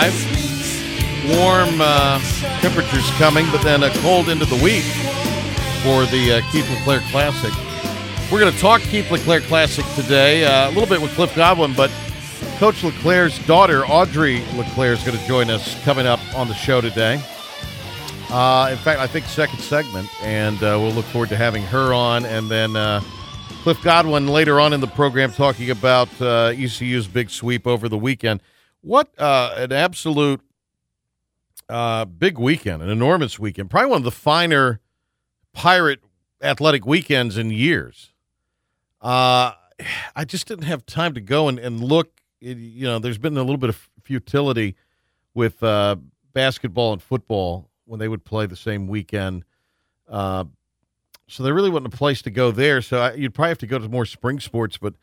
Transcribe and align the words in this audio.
55. 0.00 1.36
Warm 1.36 1.80
uh, 1.80 2.20
temperatures 2.60 3.08
coming, 3.18 3.46
but 3.52 3.62
then 3.62 3.82
a 3.82 3.90
cold 3.98 4.28
into 4.28 4.46
the 4.46 4.56
week 4.62 4.84
for 5.82 6.06
the 6.06 6.40
uh, 6.42 6.50
Keith 6.50 6.68
LeClair 6.70 7.00
Classic. 7.10 7.52
We're 8.32 8.40
going 8.40 8.52
to 8.52 8.58
talk 8.58 8.80
Keith 8.80 9.10
LeClair 9.10 9.40
Classic 9.40 9.84
today, 9.94 10.44
uh, 10.44 10.68
a 10.68 10.72
little 10.72 10.88
bit 10.88 11.02
with 11.02 11.12
Cliff 11.12 11.34
Godwin, 11.34 11.74
but 11.74 11.90
Coach 12.58 12.82
LeClair's 12.82 13.38
daughter, 13.46 13.84
Audrey 13.86 14.42
LeClair, 14.54 14.92
is 14.92 15.02
going 15.04 15.18
to 15.18 15.26
join 15.26 15.50
us 15.50 15.80
coming 15.84 16.06
up 16.06 16.20
on 16.34 16.48
the 16.48 16.54
show 16.54 16.80
today. 16.80 17.22
Uh, 18.30 18.68
in 18.70 18.78
fact, 18.78 19.00
I 19.00 19.06
think 19.06 19.26
second 19.26 19.58
segment, 19.58 20.08
and 20.22 20.56
uh, 20.58 20.78
we'll 20.80 20.92
look 20.92 21.06
forward 21.06 21.28
to 21.30 21.36
having 21.36 21.62
her 21.64 21.92
on, 21.92 22.24
and 22.24 22.48
then 22.48 22.76
uh, 22.76 23.02
Cliff 23.62 23.82
Godwin 23.82 24.28
later 24.28 24.60
on 24.60 24.72
in 24.72 24.80
the 24.80 24.86
program 24.86 25.32
talking 25.32 25.70
about 25.70 26.08
uh, 26.20 26.52
ECU's 26.56 27.06
big 27.06 27.28
sweep 27.28 27.66
over 27.66 27.88
the 27.88 27.98
weekend. 27.98 28.40
What 28.82 29.08
uh, 29.18 29.54
an 29.56 29.72
absolute 29.72 30.40
uh, 31.68 32.04
big 32.06 32.38
weekend, 32.38 32.82
an 32.82 32.88
enormous 32.88 33.38
weekend, 33.38 33.70
probably 33.70 33.90
one 33.90 33.98
of 33.98 34.04
the 34.04 34.10
finer 34.10 34.80
pirate 35.52 36.00
athletic 36.42 36.86
weekends 36.86 37.36
in 37.36 37.50
years. 37.50 38.12
Uh, 39.00 39.52
I 40.14 40.24
just 40.24 40.46
didn't 40.46 40.64
have 40.64 40.84
time 40.86 41.14
to 41.14 41.20
go 41.20 41.48
and, 41.48 41.58
and 41.58 41.82
look. 41.82 42.20
It- 42.40 42.56
you 42.58 42.86
know, 42.86 42.98
there's 42.98 43.18
been 43.18 43.36
a 43.36 43.42
little 43.42 43.58
bit 43.58 43.68
of 43.70 43.88
futility 44.02 44.74
with 45.34 45.62
uh, 45.62 45.96
basketball 46.32 46.92
and 46.94 47.02
football 47.02 47.68
when 47.84 48.00
they 48.00 48.08
would 48.08 48.24
play 48.24 48.46
the 48.46 48.56
same 48.56 48.86
weekend. 48.88 49.44
Uh, 50.08 50.44
so 51.28 51.42
there 51.42 51.54
really 51.54 51.70
wasn't 51.70 51.92
a 51.92 51.96
place 51.96 52.22
to 52.22 52.30
go 52.30 52.50
there. 52.50 52.82
So 52.82 53.00
I, 53.00 53.12
you'd 53.12 53.34
probably 53.34 53.50
have 53.50 53.58
to 53.58 53.66
go 53.66 53.78
to 53.78 53.88
more 53.88 54.06
spring 54.06 54.40
sports. 54.40 54.78
But 54.78 54.94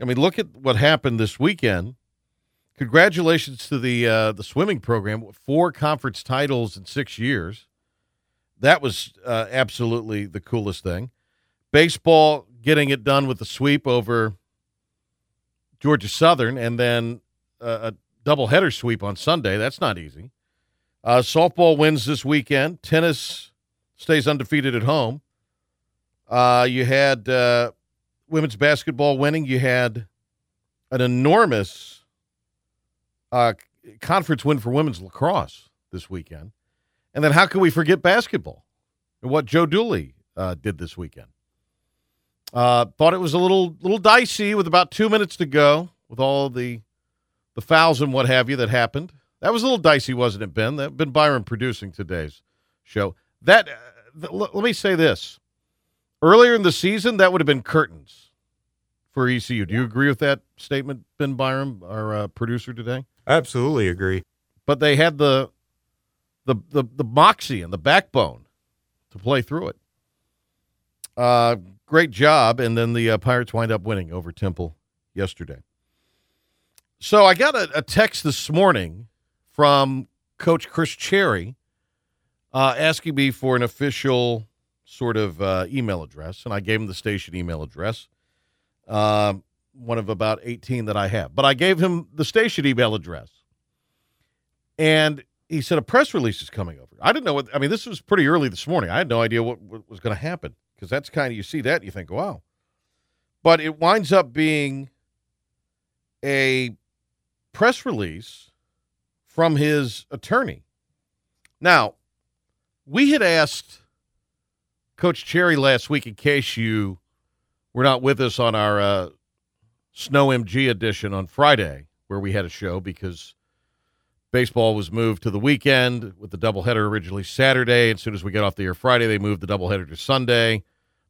I 0.00 0.04
mean, 0.04 0.18
look 0.18 0.38
at 0.38 0.54
what 0.54 0.76
happened 0.76 1.18
this 1.20 1.38
weekend. 1.38 1.96
Congratulations 2.76 3.68
to 3.68 3.78
the 3.78 4.06
uh, 4.06 4.32
the 4.32 4.42
swimming 4.42 4.80
program, 4.80 5.24
four 5.32 5.70
conference 5.70 6.22
titles 6.22 6.76
in 6.76 6.86
six 6.86 7.18
years. 7.18 7.66
That 8.58 8.82
was 8.82 9.12
uh, 9.24 9.46
absolutely 9.50 10.26
the 10.26 10.40
coolest 10.40 10.82
thing. 10.82 11.10
Baseball 11.70 12.46
getting 12.62 12.88
it 12.88 13.04
done 13.04 13.26
with 13.26 13.38
the 13.38 13.44
sweep 13.44 13.86
over 13.86 14.34
Georgia 15.78 16.08
Southern, 16.08 16.58
and 16.58 16.78
then 16.78 17.20
uh, 17.60 17.92
a 17.92 18.28
doubleheader 18.28 18.74
sweep 18.74 19.02
on 19.02 19.14
Sunday. 19.14 19.56
That's 19.56 19.80
not 19.80 19.98
easy. 19.98 20.30
Uh, 21.04 21.18
softball 21.18 21.76
wins 21.76 22.06
this 22.06 22.24
weekend. 22.24 22.82
Tennis 22.82 23.52
stays 23.94 24.26
undefeated 24.26 24.74
at 24.74 24.82
home. 24.82 25.20
Uh, 26.28 26.66
you 26.68 26.86
had 26.86 27.28
uh, 27.28 27.70
women's 28.28 28.56
basketball 28.56 29.18
winning. 29.18 29.44
You 29.44 29.58
had 29.60 30.06
an 30.90 31.00
enormous 31.00 31.93
uh, 33.34 33.52
conference 34.00 34.44
win 34.44 34.60
for 34.60 34.70
women's 34.70 35.02
lacrosse 35.02 35.68
this 35.90 36.08
weekend. 36.08 36.52
And 37.12 37.24
then 37.24 37.32
how 37.32 37.46
can 37.46 37.60
we 37.60 37.68
forget 37.68 38.00
basketball 38.00 38.64
and 39.22 39.30
what 39.30 39.44
Joe 39.44 39.66
Dooley 39.66 40.14
uh, 40.36 40.54
did 40.54 40.78
this 40.78 40.96
weekend? 40.96 41.26
Uh, 42.52 42.86
thought 42.96 43.12
it 43.12 43.18
was 43.18 43.34
a 43.34 43.38
little 43.38 43.76
little 43.80 43.98
dicey 43.98 44.54
with 44.54 44.68
about 44.68 44.92
two 44.92 45.08
minutes 45.08 45.36
to 45.38 45.46
go 45.46 45.90
with 46.08 46.20
all 46.20 46.48
the 46.48 46.80
the 47.56 47.60
fouls 47.60 48.00
and 48.00 48.12
what 48.12 48.26
have 48.26 48.48
you 48.48 48.54
that 48.54 48.68
happened. 48.68 49.12
That 49.40 49.52
was 49.52 49.62
a 49.62 49.66
little 49.66 49.78
dicey, 49.78 50.14
wasn't 50.14 50.44
it, 50.44 50.54
Ben? 50.54 50.76
That 50.76 50.96
Ben 50.96 51.10
Byron 51.10 51.42
producing 51.42 51.90
today's 51.90 52.42
show. 52.84 53.16
That 53.42 53.68
uh, 53.68 54.20
th- 54.20 54.32
l- 54.32 54.50
let 54.52 54.62
me 54.62 54.72
say 54.72 54.94
this: 54.94 55.40
earlier 56.22 56.54
in 56.54 56.62
the 56.62 56.70
season, 56.70 57.16
that 57.16 57.32
would 57.32 57.40
have 57.40 57.46
been 57.46 57.62
curtains 57.62 58.30
for 59.10 59.28
ECU. 59.28 59.66
Do 59.66 59.74
you 59.74 59.82
agree 59.82 60.08
with 60.08 60.20
that 60.20 60.40
statement, 60.56 61.04
Ben 61.18 61.34
Byron, 61.34 61.80
our 61.84 62.14
uh, 62.14 62.28
producer 62.28 62.72
today? 62.72 63.04
Absolutely 63.26 63.88
agree. 63.88 64.22
But 64.66 64.80
they 64.80 64.96
had 64.96 65.18
the 65.18 65.50
the 66.46 66.56
the 66.70 66.84
the 66.84 67.04
moxie 67.04 67.62
and 67.62 67.72
the 67.72 67.78
backbone 67.78 68.46
to 69.10 69.18
play 69.18 69.42
through 69.42 69.68
it. 69.68 69.76
Uh, 71.16 71.56
great 71.86 72.10
job, 72.10 72.60
and 72.60 72.76
then 72.76 72.92
the 72.92 73.10
uh, 73.10 73.18
Pirates 73.18 73.52
wind 73.52 73.70
up 73.70 73.82
winning 73.82 74.12
over 74.12 74.32
Temple 74.32 74.76
yesterday. 75.14 75.62
So 76.98 77.24
I 77.24 77.34
got 77.34 77.54
a, 77.54 77.68
a 77.78 77.82
text 77.82 78.24
this 78.24 78.50
morning 78.50 79.08
from 79.52 80.08
Coach 80.38 80.68
Chris 80.68 80.90
Cherry 80.90 81.54
uh, 82.52 82.74
asking 82.76 83.14
me 83.14 83.30
for 83.30 83.56
an 83.56 83.62
official 83.62 84.46
sort 84.84 85.16
of 85.16 85.40
uh, 85.40 85.66
email 85.68 86.02
address, 86.02 86.44
and 86.44 86.54
I 86.54 86.60
gave 86.60 86.80
him 86.80 86.86
the 86.86 86.94
station 86.94 87.34
email 87.34 87.62
address, 87.62 88.08
um, 88.88 89.42
one 89.74 89.98
of 89.98 90.08
about 90.08 90.40
18 90.42 90.86
that 90.86 90.96
I 90.96 91.08
have. 91.08 91.34
But 91.34 91.44
I 91.44 91.54
gave 91.54 91.78
him 91.80 92.08
the 92.14 92.24
station 92.24 92.66
email 92.66 92.94
address, 92.94 93.28
and 94.78 95.24
he 95.48 95.60
said 95.60 95.78
a 95.78 95.82
press 95.82 96.14
release 96.14 96.42
is 96.42 96.50
coming 96.50 96.78
over. 96.78 96.88
I 97.00 97.12
didn't 97.12 97.26
know 97.26 97.34
what, 97.34 97.48
I 97.54 97.58
mean, 97.58 97.70
this 97.70 97.86
was 97.86 98.00
pretty 98.00 98.26
early 98.26 98.48
this 98.48 98.66
morning. 98.66 98.90
I 98.90 98.98
had 98.98 99.08
no 99.08 99.20
idea 99.20 99.42
what, 99.42 99.60
what 99.60 99.88
was 99.88 100.00
going 100.00 100.14
to 100.14 100.20
happen 100.20 100.54
because 100.74 100.90
that's 100.90 101.10
kind 101.10 101.32
of, 101.32 101.36
you 101.36 101.42
see 101.42 101.60
that 101.60 101.76
and 101.76 101.84
you 101.84 101.90
think, 101.90 102.10
wow. 102.10 102.42
But 103.42 103.60
it 103.60 103.78
winds 103.78 104.12
up 104.12 104.32
being 104.32 104.90
a 106.24 106.76
press 107.52 107.84
release 107.84 108.50
from 109.26 109.56
his 109.56 110.06
attorney. 110.10 110.64
Now, 111.60 111.94
we 112.86 113.10
had 113.10 113.22
asked 113.22 113.80
Coach 114.96 115.24
Cherry 115.24 115.56
last 115.56 115.90
week, 115.90 116.06
in 116.06 116.14
case 116.14 116.56
you 116.56 116.98
were 117.72 117.84
not 117.84 118.02
with 118.02 118.20
us 118.20 118.38
on 118.38 118.54
our 118.54 118.80
uh, 118.80 119.08
Snow 119.94 120.28
MG 120.28 120.68
edition 120.68 121.14
on 121.14 121.28
Friday, 121.28 121.86
where 122.08 122.18
we 122.18 122.32
had 122.32 122.44
a 122.44 122.48
show 122.48 122.80
because 122.80 123.36
baseball 124.32 124.74
was 124.74 124.90
moved 124.90 125.22
to 125.22 125.30
the 125.30 125.38
weekend 125.38 126.14
with 126.18 126.32
the 126.32 126.36
doubleheader 126.36 126.88
originally 126.88 127.22
Saturday. 127.22 127.92
As 127.92 128.02
soon 128.02 128.12
as 128.12 128.24
we 128.24 128.32
got 128.32 128.42
off 128.42 128.56
the 128.56 128.64
air 128.64 128.74
Friday, 128.74 129.06
they 129.06 129.18
moved 129.18 129.40
the 129.40 129.46
doubleheader 129.46 129.88
to 129.88 129.96
Sunday, 129.96 130.64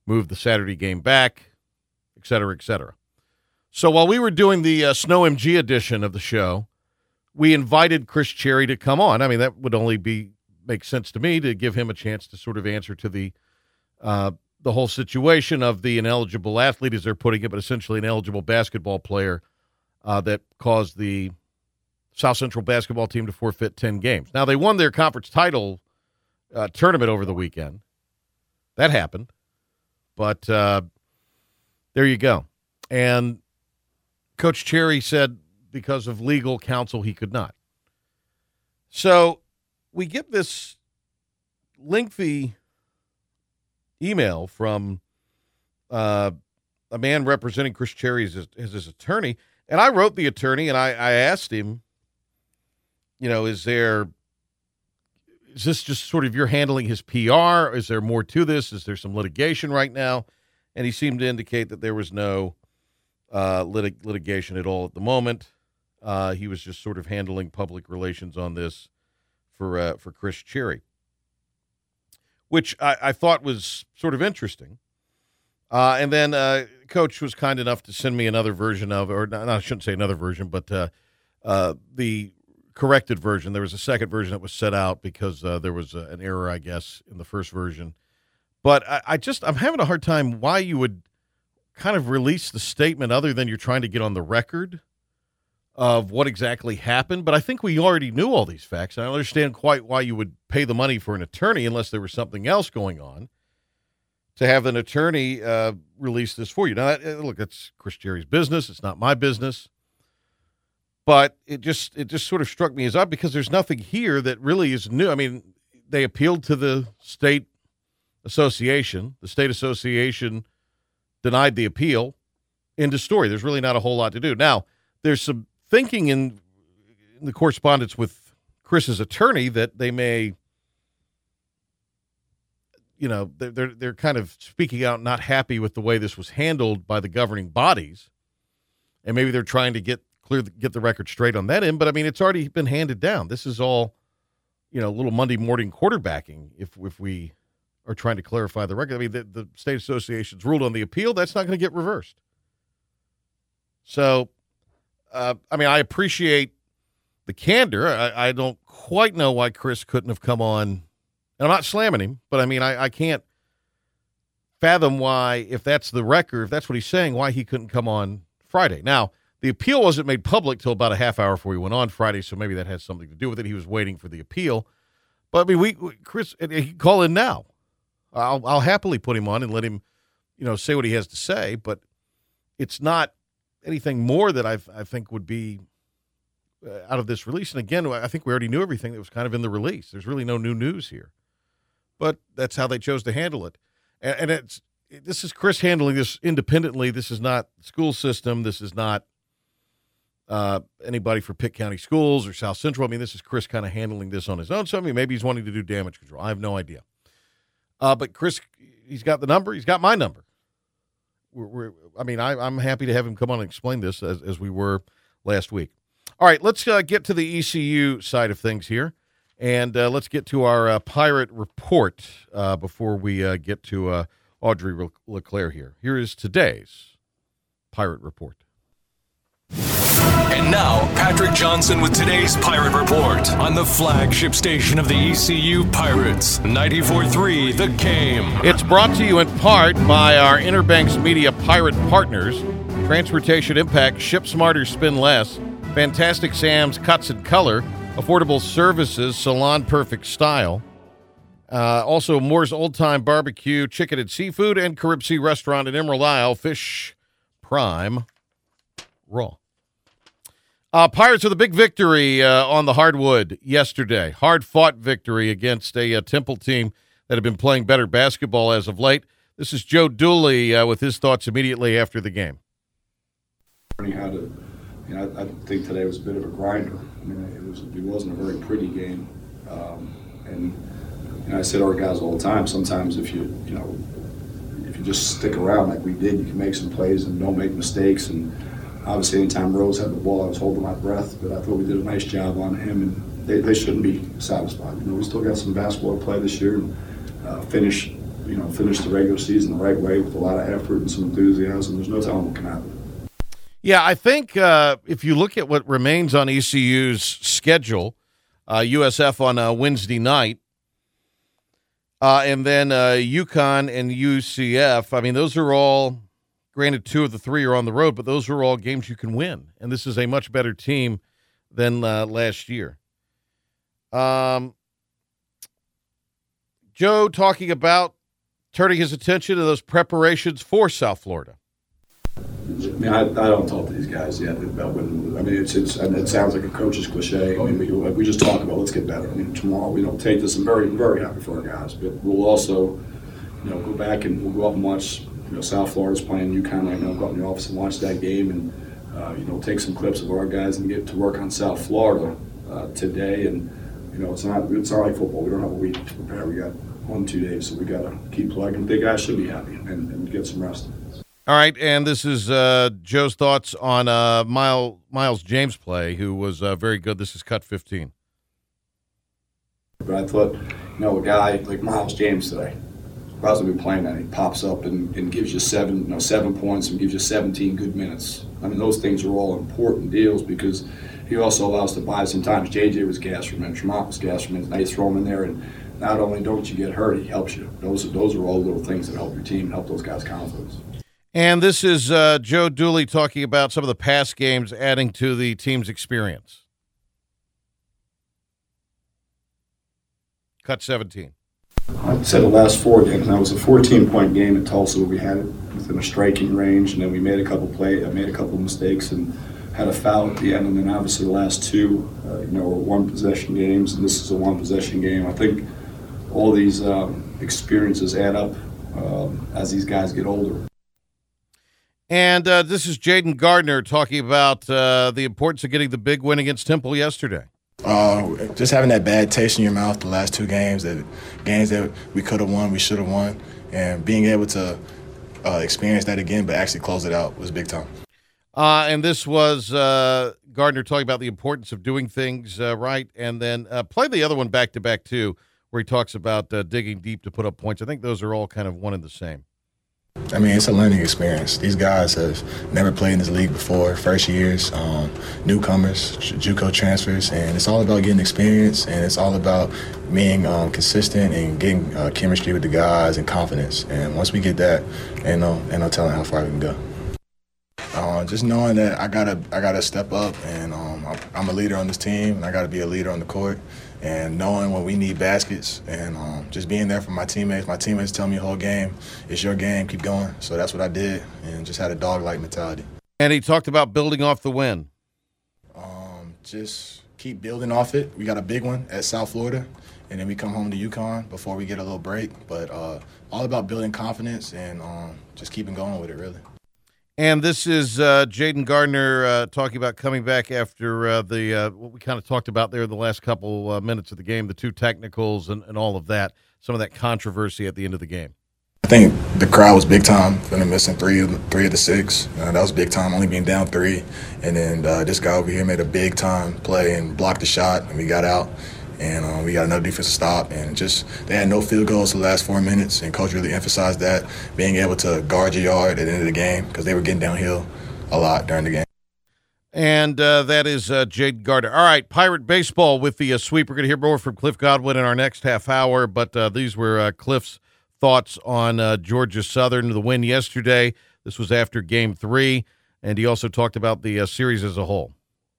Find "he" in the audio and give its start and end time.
37.03-37.13, 60.85-60.93, 66.35-66.47, 167.33-167.45, 171.53-171.59, 173.47-173.53, 176.41-176.73, 180.85-180.93, 373.97-374.05, 381.09-381.17, 386.99-387.07, 445.61-445.65, 483.13-483.21, 542.99-543.07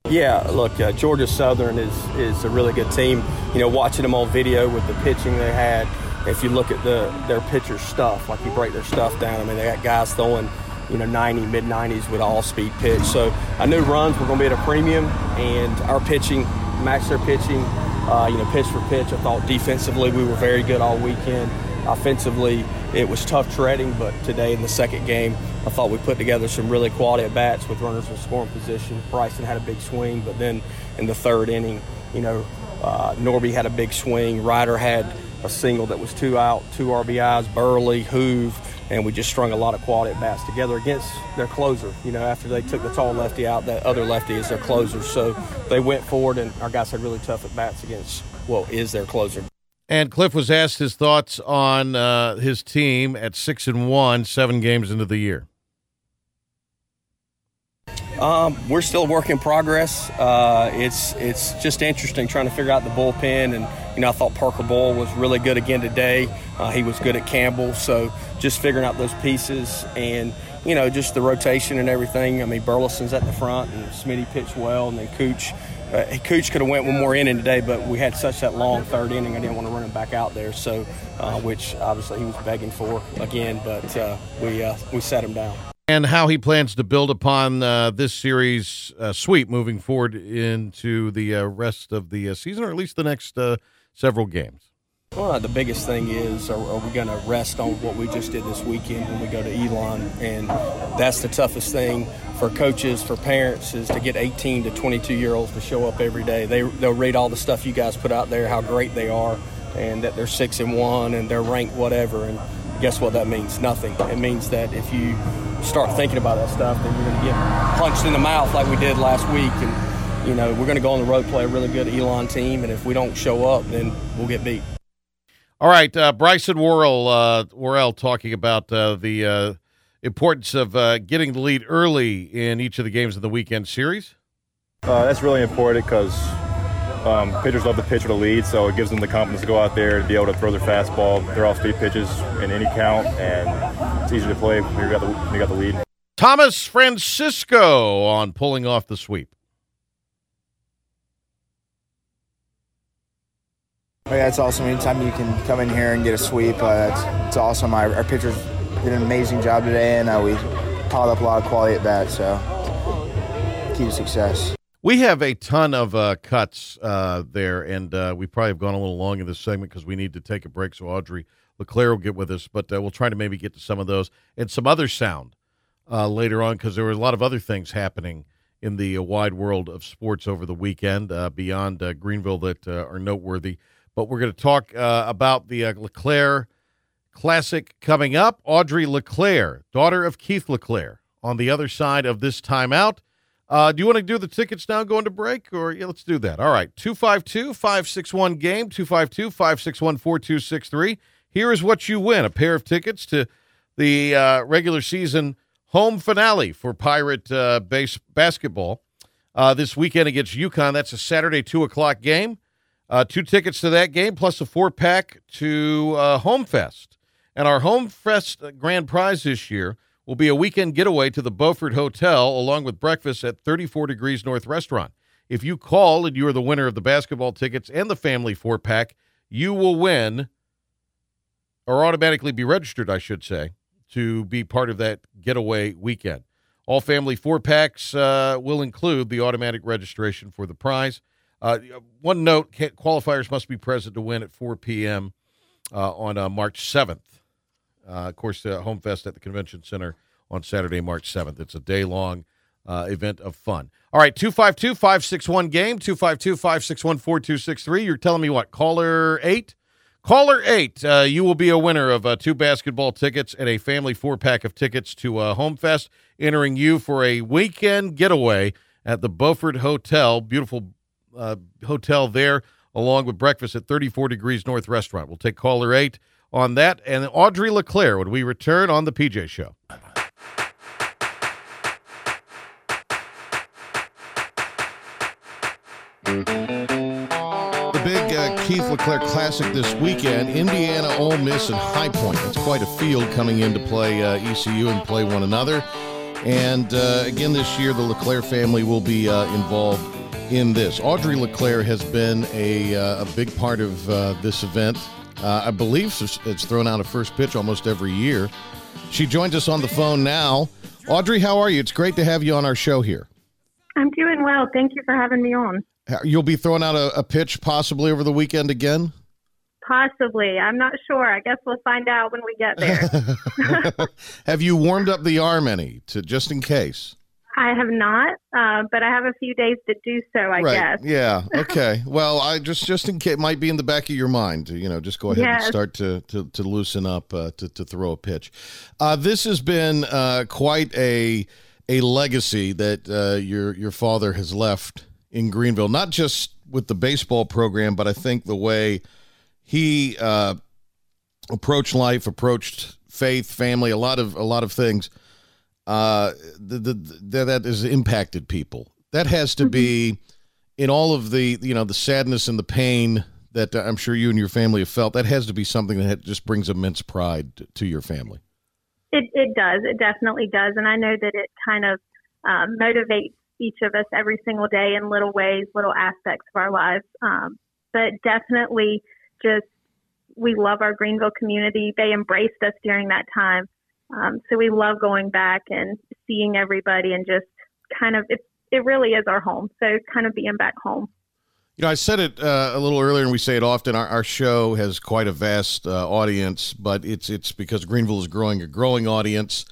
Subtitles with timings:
[0.09, 3.23] Yeah, look, uh, Georgia Southern is is a really good team.
[3.53, 5.87] You know, watching them on video with the pitching they had.
[6.27, 9.43] If you look at the their pitcher stuff, like you break their stuff down, I
[9.43, 10.47] mean, they got guys throwing,
[10.91, 13.01] you know, 90, mid 90s with all speed pitch.
[13.01, 15.05] So I knew runs were going to be at a premium,
[15.37, 16.43] and our pitching
[16.83, 17.63] matched their pitching.
[18.07, 19.07] Uh, you know, pitch for pitch.
[19.07, 21.49] I thought defensively we were very good all weekend.
[21.87, 25.35] Offensively, it was tough treading, but today in the second game,
[25.65, 29.01] I thought we put together some really quality at bats with runners in scoring position.
[29.09, 30.61] Bryson had a big swing, but then
[30.99, 31.81] in the third inning,
[32.13, 32.45] you know,
[32.83, 34.43] uh, Norby had a big swing.
[34.43, 35.11] Ryder had
[35.43, 37.51] a single that was two out, two RBIs.
[37.53, 38.53] Burley, Hoove,
[38.91, 41.91] and we just strung a lot of quality at bats together against their closer.
[42.03, 45.01] You know, after they took the tall lefty out, that other lefty is their closer.
[45.01, 45.33] So
[45.69, 49.05] they went forward, and our guys had really tough at bats against well is their
[49.05, 49.43] closer.
[49.89, 54.59] And Cliff was asked his thoughts on uh, his team at six and one, seven
[54.59, 55.47] games into the year.
[58.19, 60.09] Um, we're still a work in progress.
[60.11, 64.11] Uh, it's it's just interesting trying to figure out the bullpen, and you know I
[64.13, 66.27] thought Parker Boyle was really good again today.
[66.57, 70.33] Uh, he was good at Campbell, so just figuring out those pieces and
[70.65, 72.41] you know just the rotation and everything.
[72.41, 75.51] I mean Burleson's at the front, and Smitty pitched well, and then Cooch
[75.93, 78.83] uh, Cooch could have went one more inning today, but we had such that long
[78.83, 79.35] third inning.
[79.35, 80.85] I didn't want to run him back out there, so
[81.19, 85.33] uh, which obviously he was begging for again, but uh, we uh, we set him
[85.33, 85.74] down.
[85.87, 91.11] And how he plans to build upon uh, this series uh, sweep moving forward into
[91.11, 93.57] the uh, rest of the uh, season, or at least the next uh,
[93.93, 94.71] several games.
[95.15, 98.31] Well, the biggest thing is, are, are we going to rest on what we just
[98.31, 100.01] did this weekend when we go to Elon?
[100.19, 100.49] And
[100.97, 102.07] that's the toughest thing
[102.39, 105.99] for coaches, for parents, is to get 18 to 22 year olds to show up
[105.99, 106.47] every day.
[106.47, 109.37] They they'll read all the stuff you guys put out there, how great they are,
[109.77, 112.25] and that they're six and one and they're ranked whatever.
[112.25, 112.39] And
[112.81, 113.59] guess what that means?
[113.59, 113.93] Nothing.
[114.09, 115.15] It means that if you
[115.63, 117.35] start thinking about that stuff, then you're going to get
[117.77, 119.51] punched in the mouth like we did last week.
[119.51, 122.27] And you know we're going to go on the road, play a really good Elon
[122.27, 124.61] team, and if we don't show up, then we'll get beat.
[125.61, 129.53] All right, uh, Bryson Worrell, uh, Worrell talking about uh, the uh,
[130.03, 133.67] importance of uh, getting the lead early in each of the games of the weekend
[133.67, 134.15] series.
[134.83, 136.13] Uh, that's really important because
[137.05, 139.47] um, pitchers love to pitch with a lead, so it gives them the confidence to
[139.47, 142.09] go out there to be able to throw their fastball, their off-speed pitches
[142.41, 145.49] in any count, and it's easy to play when you got the when you got
[145.49, 145.83] the lead.
[146.17, 149.29] Thomas Francisco on pulling off the sweep.
[154.07, 154.65] Oh, yeah, it's awesome.
[154.65, 157.73] Anytime you can come in here and get a sweep, uh, it's, it's awesome.
[157.73, 158.35] Our, our pitchers
[158.83, 160.35] did an amazing job today, and uh, we
[160.89, 162.39] piled up a lot of quality at bat, so
[163.75, 164.55] key to success.
[164.85, 168.75] We have a ton of uh, cuts uh, there, and uh, we probably have gone
[168.75, 170.75] a little long in this segment because we need to take a break.
[170.75, 171.25] So Audrey
[171.57, 173.87] LeClair will get with us, but uh, we'll try to maybe get to some of
[173.87, 175.35] those and some other sound
[175.89, 178.25] uh, later on because there were a lot of other things happening
[178.61, 183.57] in the uh, wide world of sports over the weekend beyond Greenville that are noteworthy.
[183.95, 186.47] But we're going to talk about the LeClair
[187.11, 188.39] Classic coming up.
[188.43, 192.99] Audrey LeClair, daughter of Keith LeClair, on the other side of this timeout.
[193.47, 195.47] Uh, do you want to do the tickets now going to break?
[195.53, 196.39] Or yeah, let's do that.
[196.39, 196.75] All right.
[196.75, 200.97] 252 561 game, 252 561 4263.
[201.29, 203.27] Here is what you win a pair of tickets to
[203.77, 205.35] the uh, regular season
[205.67, 208.81] home finale for Pirate uh, base basketball
[209.35, 210.73] uh, this weekend against UConn.
[210.73, 212.39] That's a Saturday, 2 o'clock game.
[212.89, 216.97] Uh, two tickets to that game, plus a four pack to uh, Home Fest.
[217.35, 221.31] And our Home Fest grand prize this year will be a weekend getaway to the
[221.31, 224.91] Beaufort Hotel along with breakfast at 34 Degrees North Restaurant.
[225.29, 228.33] If you call and you are the winner of the basketball tickets and the family
[228.33, 228.95] four pack,
[229.29, 230.29] you will win
[231.65, 233.51] or automatically be registered, I should say,
[233.91, 236.23] to be part of that getaway weekend.
[236.67, 241.01] All family four packs uh, will include the automatic registration for the prize.
[241.41, 241.59] Uh,
[242.01, 245.13] one note qualifiers must be present to win at 4 p.m.
[245.71, 247.19] Uh, on uh, March 7th.
[247.87, 249.95] Uh, of course, the Home Fest at the Convention Center
[250.29, 251.39] on Saturday, March 7th.
[251.39, 252.25] It's a day long
[252.65, 253.69] uh, event of fun.
[253.93, 257.83] All right, 252 561 game, 252 561 4263.
[257.83, 258.51] You're telling me what?
[258.51, 259.55] Caller 8?
[260.01, 263.57] Caller 8, uh, you will be a winner of uh, two basketball tickets and a
[263.57, 268.53] family four pack of tickets to uh, Home Fest, entering you for a weekend getaway
[268.85, 270.21] at the Beaufort Hotel.
[270.21, 270.69] Beautiful
[271.17, 272.43] uh, hotel there,
[272.75, 275.07] along with breakfast at 34 Degrees North Restaurant.
[275.07, 275.97] We'll take caller 8
[276.33, 279.55] on that and Audrey LeClair when we return on the PJ Show.
[286.05, 292.19] The big uh, Keith LeClair Classic this weekend, Indiana, Ole Miss, and High Point.
[292.23, 295.63] It's quite a field coming in to play uh, ECU and play one another.
[296.25, 299.83] And uh, again, this year, the LeClair family will be uh, involved
[300.31, 300.79] in this.
[300.79, 304.77] Audrey LeClair has been a, uh, a big part of uh, this event
[305.17, 305.93] uh, I believe
[306.25, 308.29] it's thrown out a first pitch almost every year.
[308.91, 310.49] She joins us on the phone now.
[310.87, 311.59] Audrey, how are you?
[311.59, 313.07] It's great to have you on our show here.
[313.75, 314.47] I'm doing well.
[314.53, 315.63] Thank you for having me on.
[316.03, 318.93] You'll be throwing out a, a pitch possibly over the weekend again?
[319.67, 320.37] Possibly.
[320.37, 321.05] I'm not sure.
[321.05, 323.87] I guess we'll find out when we get there.
[324.25, 326.95] have you warmed up the arm any to just in case?
[327.37, 330.19] I have not, uh, but I have a few days to do so.
[330.19, 330.53] I right.
[330.53, 330.79] guess.
[330.83, 331.23] Yeah.
[331.35, 331.83] Okay.
[331.85, 334.49] well, I just just in case might be in the back of your mind.
[334.49, 335.43] You know, just go ahead yes.
[335.43, 338.31] and start to to, to loosen up uh, to to throw a pitch.
[338.79, 341.27] Uh, this has been uh, quite a
[341.69, 345.69] a legacy that uh, your your father has left in Greenville.
[345.69, 348.81] Not just with the baseball program, but I think the way
[349.43, 350.35] he uh,
[351.29, 354.89] approached life, approached faith, family, a lot of a lot of things
[355.67, 358.71] uh, the, the, the, that has impacted people.
[358.91, 359.51] That has to mm-hmm.
[359.51, 359.99] be
[360.57, 363.95] in all of the you know the sadness and the pain that uh, I'm sure
[363.95, 364.93] you and your family have felt.
[364.93, 368.19] That has to be something that just brings immense pride to your family.
[368.91, 369.61] It it does.
[369.63, 371.79] It definitely does, and I know that it kind of
[372.27, 376.51] um, motivates each of us every single day in little ways, little aspects of our
[376.51, 376.85] lives.
[377.01, 377.37] Um,
[377.73, 378.81] but definitely
[379.21, 379.45] just
[380.15, 381.73] we love our Greenville community.
[381.75, 383.45] They embraced us during that time.
[383.93, 387.25] Um, so we love going back and seeing everybody and just
[387.77, 388.19] kind of, it,
[388.51, 389.49] it really is our home.
[389.59, 390.87] So kind of being back home.
[391.57, 393.75] You know, I said it uh, a little earlier, and we say it often.
[393.75, 398.07] Our, our show has quite a vast uh, audience, but it's it's because Greenville is
[398.07, 399.45] growing a growing audience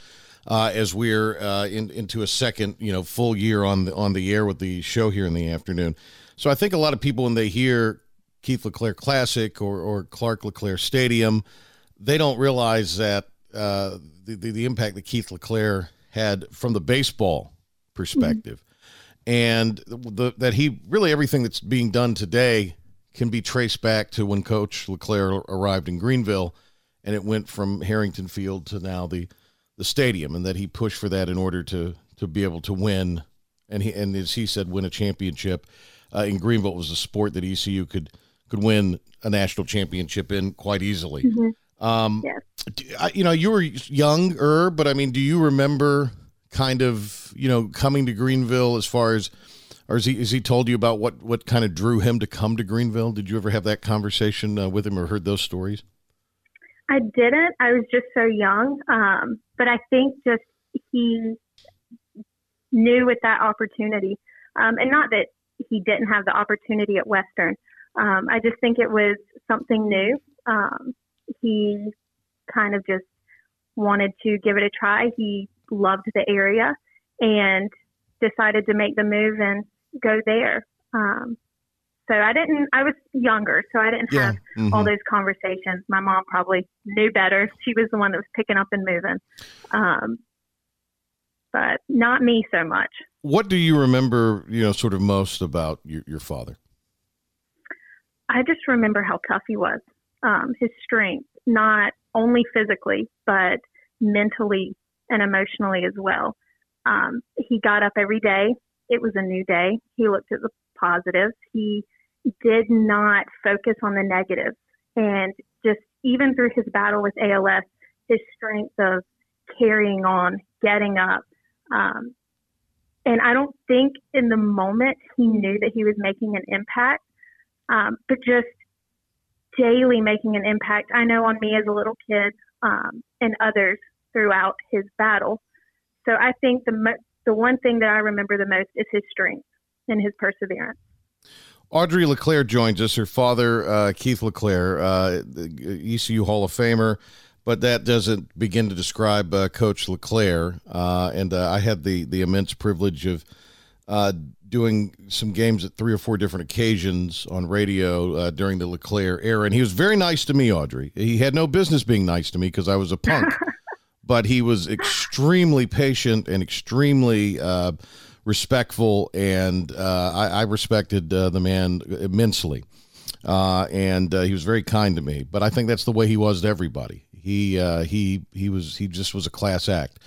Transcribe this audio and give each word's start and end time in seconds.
uh, 0.45 0.69
as 0.73 0.93
we're 0.93 1.39
uh, 1.39 1.65
in, 1.67 1.89
into 1.91 2.21
a 2.21 2.27
second, 2.27 2.75
you 2.77 2.91
know, 2.91 3.03
full 3.03 3.37
year 3.37 3.63
on 3.63 3.85
the 3.85 3.95
on 3.95 4.11
the 4.11 4.33
air 4.33 4.45
with 4.45 4.59
the 4.59 4.81
show 4.81 5.11
here 5.11 5.25
in 5.25 5.33
the 5.33 5.49
afternoon. 5.49 5.95
So 6.35 6.49
I 6.49 6.55
think 6.55 6.73
a 6.73 6.77
lot 6.77 6.91
of 6.91 6.99
people 6.99 7.23
when 7.23 7.35
they 7.35 7.47
hear 7.47 8.01
Keith 8.41 8.65
LeClair 8.65 8.93
Classic 8.93 9.61
or, 9.61 9.79
or 9.79 10.03
Clark 10.03 10.43
LeClair 10.43 10.77
Stadium, 10.77 11.45
they 11.97 12.17
don't 12.17 12.37
realize 12.37 12.97
that 12.97 13.29
uh, 13.53 13.97
the, 14.25 14.35
the, 14.35 14.51
the 14.51 14.65
impact 14.65 14.95
that 14.95 15.03
Keith 15.03 15.31
LeClair 15.31 15.89
had 16.11 16.45
from 16.51 16.73
the 16.73 16.81
baseball 16.81 17.53
perspective, 17.93 18.63
mm-hmm. 19.25 19.31
and 19.33 19.83
the, 19.87 20.33
that 20.37 20.53
he 20.53 20.79
really 20.87 21.11
everything 21.11 21.43
that's 21.43 21.59
being 21.59 21.91
done 21.91 22.13
today 22.13 22.75
can 23.13 23.29
be 23.29 23.41
traced 23.41 23.81
back 23.81 24.09
to 24.11 24.25
when 24.25 24.43
Coach 24.43 24.89
LeClair 24.89 25.29
arrived 25.47 25.87
in 25.87 25.99
Greenville, 25.99 26.55
and 27.03 27.15
it 27.15 27.23
went 27.23 27.47
from 27.47 27.81
Harrington 27.81 28.27
Field 28.27 28.65
to 28.67 28.79
now 28.79 29.07
the 29.07 29.27
the 29.77 29.83
stadium, 29.83 30.35
and 30.35 30.45
that 30.45 30.55
he 30.55 30.67
pushed 30.67 30.99
for 30.99 31.09
that 31.09 31.29
in 31.29 31.37
order 31.37 31.63
to 31.63 31.95
to 32.17 32.27
be 32.27 32.43
able 32.43 32.61
to 32.61 32.73
win, 32.73 33.23
and 33.69 33.83
he 33.83 33.93
and 33.93 34.15
as 34.15 34.33
he 34.33 34.45
said, 34.45 34.69
win 34.69 34.85
a 34.85 34.89
championship. 34.89 35.67
Uh, 36.15 36.25
in 36.25 36.37
Greenville, 36.37 36.75
was 36.75 36.91
a 36.91 36.95
sport 36.95 37.33
that 37.33 37.43
ECU 37.43 37.85
could 37.85 38.09
could 38.49 38.63
win 38.63 38.99
a 39.23 39.29
national 39.29 39.65
championship 39.65 40.31
in 40.31 40.53
quite 40.53 40.83
easily. 40.83 41.23
Mm-hmm. 41.23 41.49
Um, 41.83 42.23
yes. 42.23 43.13
you 43.13 43.25
know, 43.25 43.31
you 43.31 43.51
were 43.51 43.61
younger, 43.61 44.69
but 44.69 44.87
I 44.87 44.93
mean, 44.93 45.11
do 45.11 45.19
you 45.19 45.43
remember 45.43 46.11
kind 46.49 46.81
of, 46.81 47.33
you 47.35 47.49
know, 47.49 47.67
coming 47.67 48.05
to 48.05 48.13
Greenville 48.13 48.77
as 48.77 48.85
far 48.85 49.15
as, 49.15 49.29
or 49.89 49.97
has 49.97 50.05
he, 50.05 50.15
has 50.15 50.31
he 50.31 50.39
told 50.39 50.69
you 50.69 50.75
about 50.75 50.99
what, 50.99 51.21
what 51.21 51.45
kind 51.45 51.65
of 51.65 51.75
drew 51.75 51.99
him 51.99 52.19
to 52.19 52.27
come 52.27 52.55
to 52.55 52.63
Greenville? 52.63 53.11
Did 53.11 53.29
you 53.29 53.35
ever 53.35 53.49
have 53.49 53.65
that 53.65 53.81
conversation 53.81 54.57
uh, 54.57 54.69
with 54.69 54.87
him 54.87 54.97
or 54.97 55.07
heard 55.07 55.25
those 55.25 55.41
stories? 55.41 55.83
I 56.89 56.99
didn't. 56.99 57.55
I 57.59 57.73
was 57.73 57.83
just 57.91 58.05
so 58.13 58.23
young. 58.23 58.79
Um, 58.87 59.39
but 59.57 59.67
I 59.67 59.77
think 59.89 60.15
just 60.25 60.43
he 60.91 61.35
knew 62.71 63.05
with 63.05 63.17
that 63.23 63.41
opportunity, 63.41 64.17
um, 64.55 64.75
and 64.77 64.89
not 64.89 65.09
that 65.09 65.27
he 65.69 65.81
didn't 65.85 66.07
have 66.07 66.23
the 66.23 66.31
opportunity 66.31 66.95
at 66.97 67.05
Western, 67.05 67.55
um, 67.99 68.27
I 68.29 68.39
just 68.39 68.59
think 68.61 68.79
it 68.79 68.89
was 68.89 69.17
something 69.49 69.87
new. 69.87 70.17
Um, 70.45 70.93
he 71.41 71.89
kind 72.53 72.75
of 72.75 72.85
just 72.85 73.05
wanted 73.75 74.11
to 74.23 74.37
give 74.43 74.57
it 74.57 74.63
a 74.63 74.69
try. 74.69 75.11
He 75.17 75.49
loved 75.71 76.03
the 76.13 76.25
area 76.27 76.75
and 77.19 77.69
decided 78.21 78.65
to 78.67 78.73
make 78.73 78.95
the 78.95 79.03
move 79.03 79.39
and 79.39 79.65
go 80.01 80.19
there. 80.25 80.65
Um, 80.93 81.37
so 82.09 82.15
I 82.15 82.33
didn't, 82.33 82.67
I 82.73 82.83
was 82.83 82.93
younger, 83.13 83.63
so 83.71 83.79
I 83.79 83.89
didn't 83.89 84.09
yeah. 84.11 84.25
have 84.25 84.35
mm-hmm. 84.57 84.73
all 84.73 84.83
those 84.83 84.97
conversations. 85.09 85.83
My 85.87 86.01
mom 86.01 86.23
probably 86.27 86.67
knew 86.85 87.11
better. 87.11 87.49
She 87.63 87.73
was 87.75 87.87
the 87.91 87.97
one 87.97 88.11
that 88.11 88.17
was 88.17 88.25
picking 88.35 88.57
up 88.57 88.67
and 88.71 88.83
moving. 88.85 89.17
Um, 89.71 90.19
but 91.53 91.81
not 91.87 92.21
me 92.21 92.43
so 92.51 92.65
much. 92.65 92.89
What 93.21 93.47
do 93.47 93.55
you 93.55 93.79
remember, 93.79 94.45
you 94.49 94.63
know, 94.63 94.73
sort 94.73 94.93
of 94.93 95.01
most 95.01 95.41
about 95.41 95.79
your, 95.85 96.03
your 96.05 96.19
father? 96.19 96.57
I 98.27 98.41
just 98.41 98.67
remember 98.67 99.03
how 99.03 99.19
tough 99.31 99.43
he 99.47 99.55
was. 99.55 99.79
Um, 100.23 100.53
his 100.59 100.69
strength, 100.83 101.27
not 101.45 101.93
only 102.15 102.43
physically, 102.53 103.09
but 103.25 103.59
mentally 103.99 104.75
and 105.09 105.21
emotionally 105.21 105.83
as 105.85 105.93
well. 105.97 106.35
Um, 106.85 107.21
he 107.37 107.59
got 107.59 107.83
up 107.83 107.93
every 107.97 108.19
day. 108.19 108.55
It 108.89 109.01
was 109.01 109.13
a 109.15 109.21
new 109.21 109.43
day. 109.45 109.79
He 109.95 110.07
looked 110.07 110.31
at 110.31 110.41
the 110.41 110.49
positives. 110.79 111.33
He 111.51 111.83
did 112.41 112.65
not 112.69 113.25
focus 113.43 113.75
on 113.83 113.95
the 113.95 114.03
negatives. 114.03 114.55
And 114.95 115.33
just 115.65 115.79
even 116.03 116.35
through 116.35 116.51
his 116.55 116.65
battle 116.71 117.01
with 117.01 117.13
ALS, 117.21 117.63
his 118.07 118.19
strength 118.35 118.73
of 118.79 119.03
carrying 119.59 120.05
on, 120.05 120.37
getting 120.61 120.97
up. 120.97 121.21
Um, 121.73 122.13
and 123.05 123.19
I 123.21 123.33
don't 123.33 123.55
think 123.67 123.93
in 124.13 124.29
the 124.29 124.37
moment 124.37 124.97
he 125.17 125.27
knew 125.27 125.59
that 125.59 125.71
he 125.73 125.83
was 125.83 125.95
making 125.97 126.35
an 126.35 126.43
impact, 126.47 127.03
um, 127.69 127.97
but 128.07 128.17
just 128.25 128.47
daily 129.57 130.01
making 130.01 130.35
an 130.35 130.45
impact. 130.45 130.91
I 130.93 131.05
know 131.05 131.25
on 131.25 131.37
me 131.39 131.55
as 131.57 131.65
a 131.67 131.71
little 131.71 131.97
kid 132.09 132.33
um, 132.61 133.03
and 133.21 133.35
others 133.39 133.77
throughout 134.11 134.55
his 134.71 134.83
battle. 134.97 135.41
So 136.05 136.13
I 136.13 136.31
think 136.41 136.63
the 136.65 136.71
mo- 136.71 137.01
the 137.25 137.33
one 137.33 137.57
thing 137.57 137.79
that 137.79 137.89
I 137.89 137.99
remember 137.99 138.37
the 138.37 138.45
most 138.45 138.69
is 138.75 138.85
his 138.91 139.03
strength 139.09 139.45
and 139.87 140.01
his 140.01 140.13
perseverance. 140.19 140.79
Audrey 141.69 142.05
LeClair 142.05 142.43
joins 142.43 142.79
us. 142.81 142.95
Her 142.95 143.05
father, 143.05 143.67
uh, 143.67 143.93
Keith 143.95 144.21
LeClair, 144.21 144.79
uh, 144.79 145.21
ECU 145.59 146.25
Hall 146.25 146.43
of 146.43 146.51
Famer, 146.51 146.97
but 147.45 147.61
that 147.61 147.83
doesn't 147.83 148.37
begin 148.37 148.69
to 148.69 148.75
describe 148.75 149.33
uh, 149.33 149.49
Coach 149.49 149.89
LeClair. 149.89 150.59
Uh, 150.69 151.11
and 151.13 151.33
uh, 151.33 151.49
I 151.49 151.59
had 151.59 151.83
the 151.83 152.03
the 152.03 152.21
immense 152.21 152.53
privilege 152.53 153.05
of 153.05 153.25
uh, 153.87 154.13
doing 154.53 154.95
some 155.07 155.31
games 155.31 155.65
at 155.65 155.75
three 155.77 155.91
or 155.91 155.97
four 155.97 156.15
different 156.15 156.43
occasions 156.43 157.25
on 157.31 157.47
radio 157.47 158.13
uh, 158.13 158.29
during 158.29 158.59
the 158.59 158.67
LeClair 158.67 159.19
era, 159.21 159.45
and 159.45 159.53
he 159.55 159.59
was 159.59 159.71
very 159.71 159.95
nice 159.95 160.25
to 160.25 160.33
me, 160.35 160.53
Audrey. 160.53 160.91
He 160.93 161.17
had 161.17 161.33
no 161.33 161.47
business 161.47 161.83
being 161.83 162.05
nice 162.05 162.29
to 162.29 162.37
me 162.37 162.49
because 162.49 162.67
I 162.67 162.75
was 162.75 162.91
a 162.91 162.97
punk, 162.97 163.33
but 164.03 164.25
he 164.25 164.43
was 164.43 164.67
extremely 164.67 165.65
patient 165.65 166.27
and 166.27 166.43
extremely 166.43 167.39
uh, 167.39 167.71
respectful, 168.25 169.09
and 169.15 169.71
uh, 169.71 170.11
I, 170.13 170.27
I, 170.27 170.41
respected 170.43 171.11
uh, 171.11 171.29
the 171.31 171.39
man 171.39 171.81
immensely. 171.87 172.63
Uh, 173.25 173.65
and 173.71 174.13
uh, 174.13 174.21
he 174.21 174.33
was 174.33 174.43
very 174.43 174.61
kind 174.61 174.97
to 174.97 175.01
me, 175.01 175.23
but 175.23 175.41
I 175.41 175.49
think 175.49 175.67
that's 175.67 175.85
the 175.85 175.91
way 175.91 176.05
he 176.05 176.17
was 176.17 176.43
to 176.43 176.47
everybody. 176.47 177.07
He 177.11 177.57
he 177.85 178.21
he 178.31 178.49
was 178.49 178.77
he 178.77 178.87
just 178.87 179.15
was 179.15 179.25
a 179.25 179.31
class 179.31 179.67
act 179.67 179.97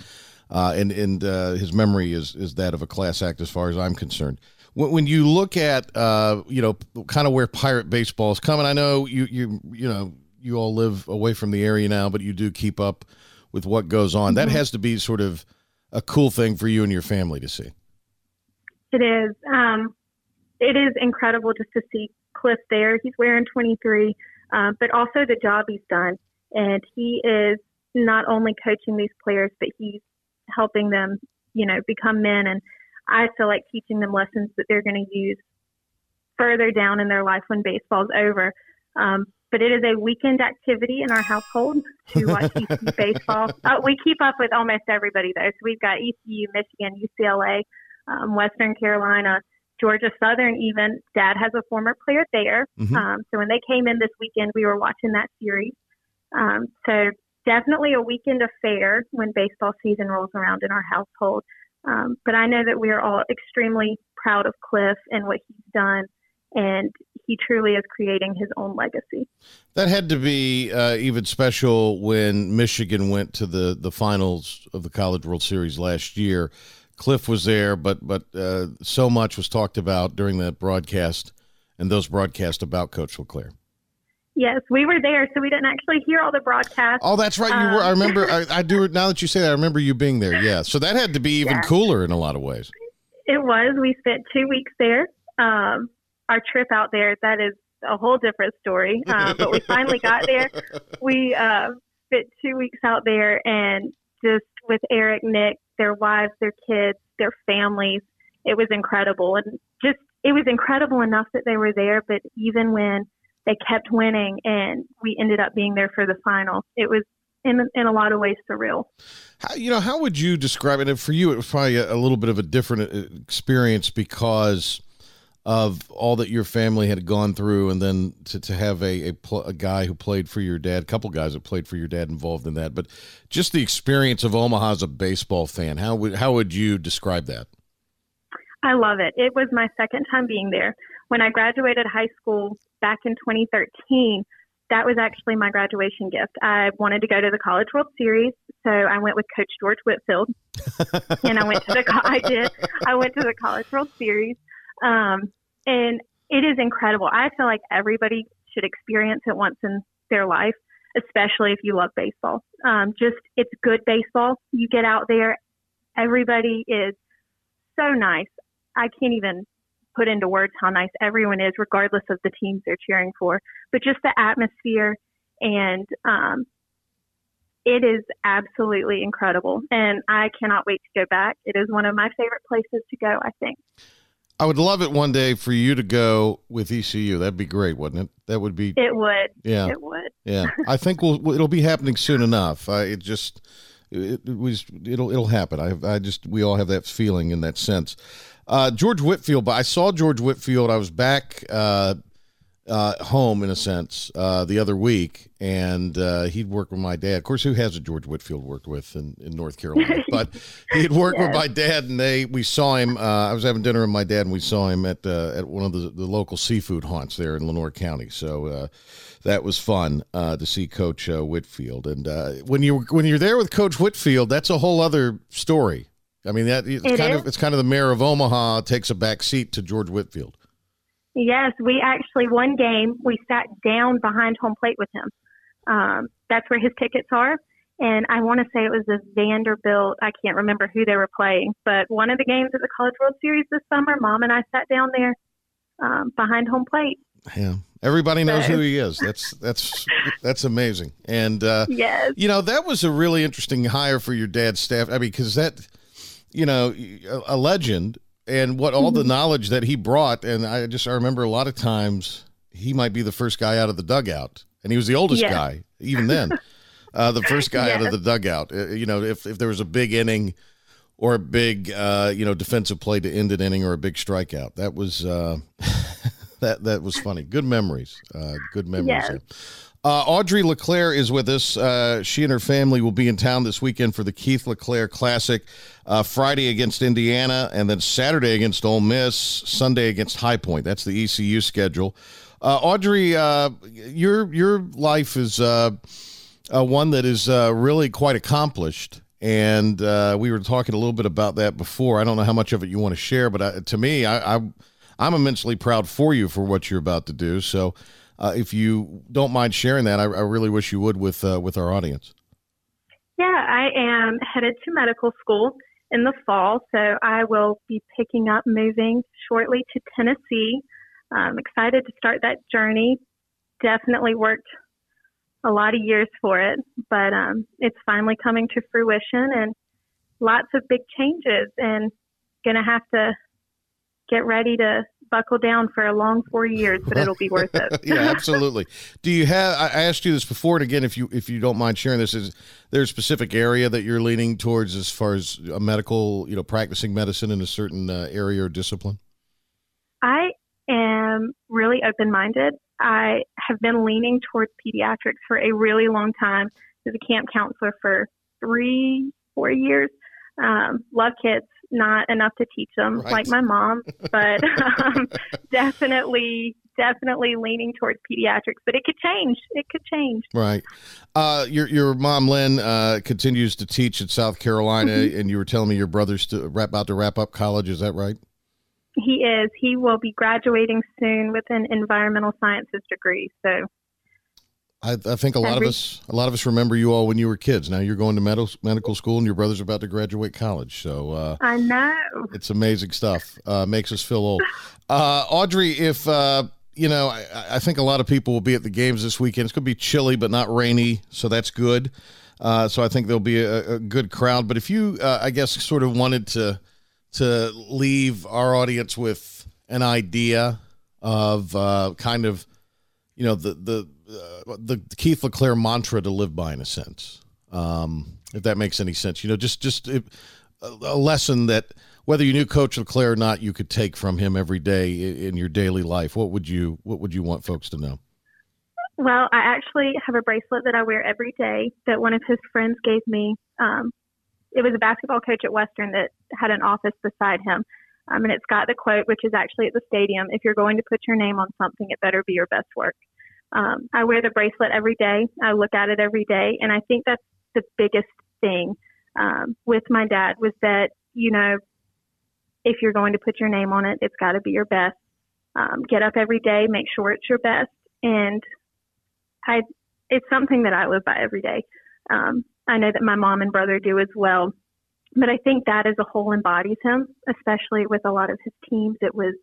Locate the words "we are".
62.79-62.99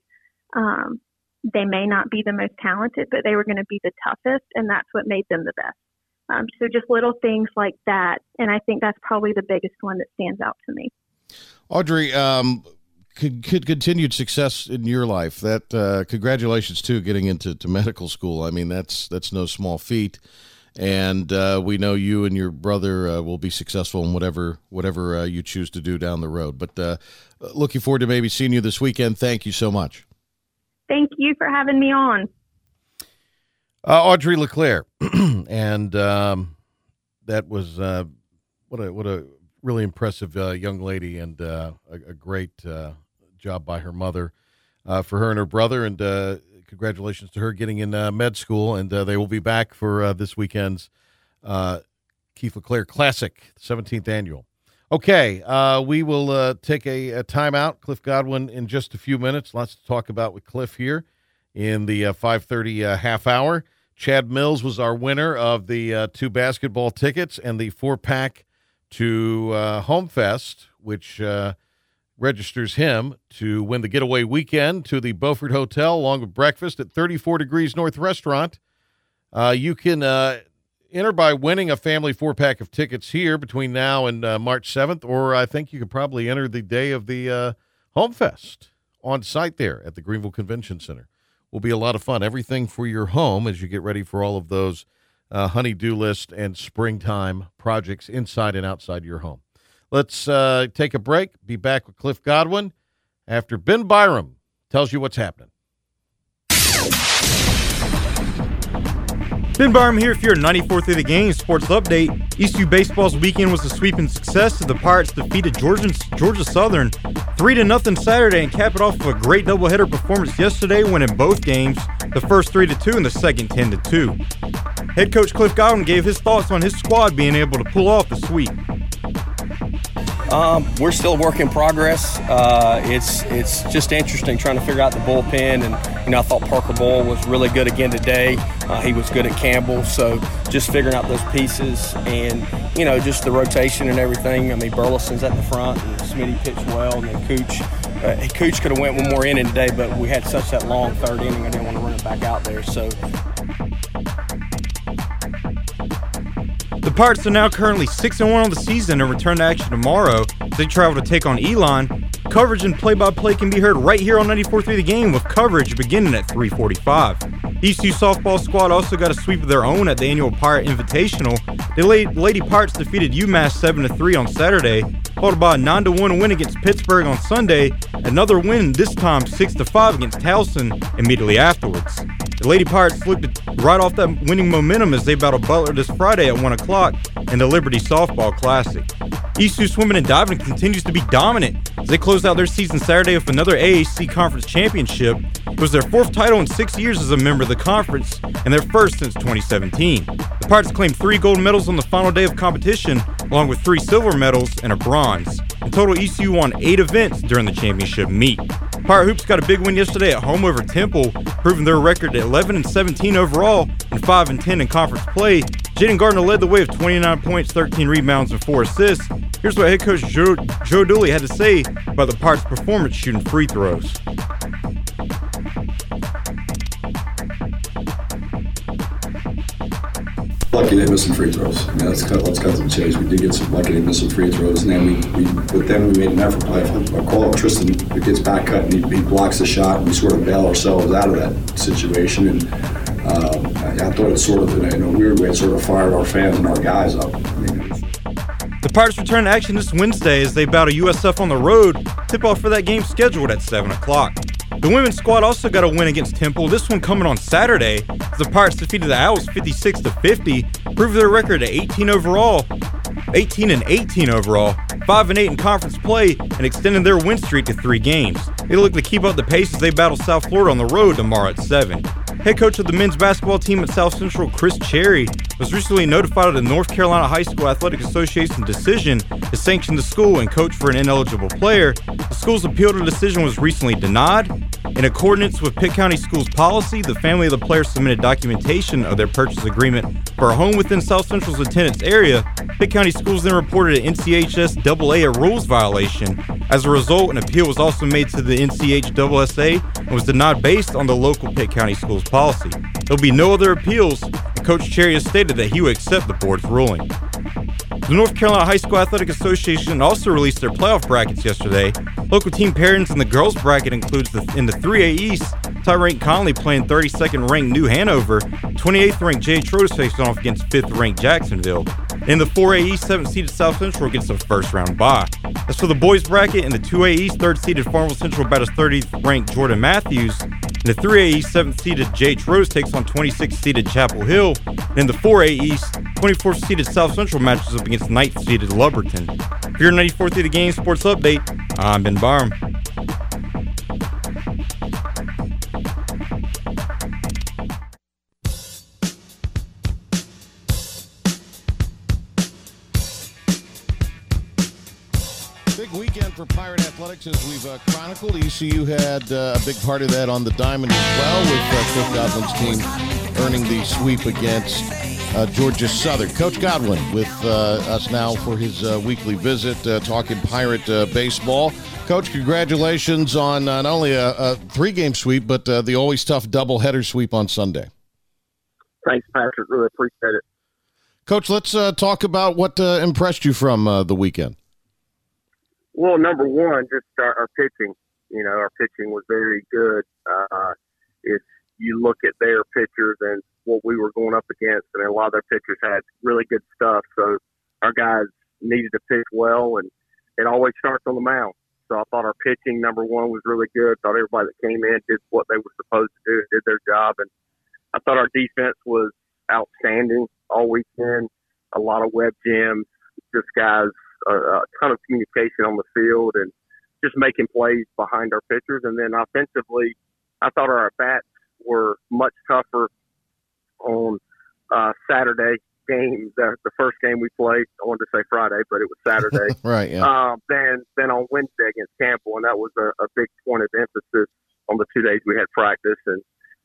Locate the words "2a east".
326.58-327.18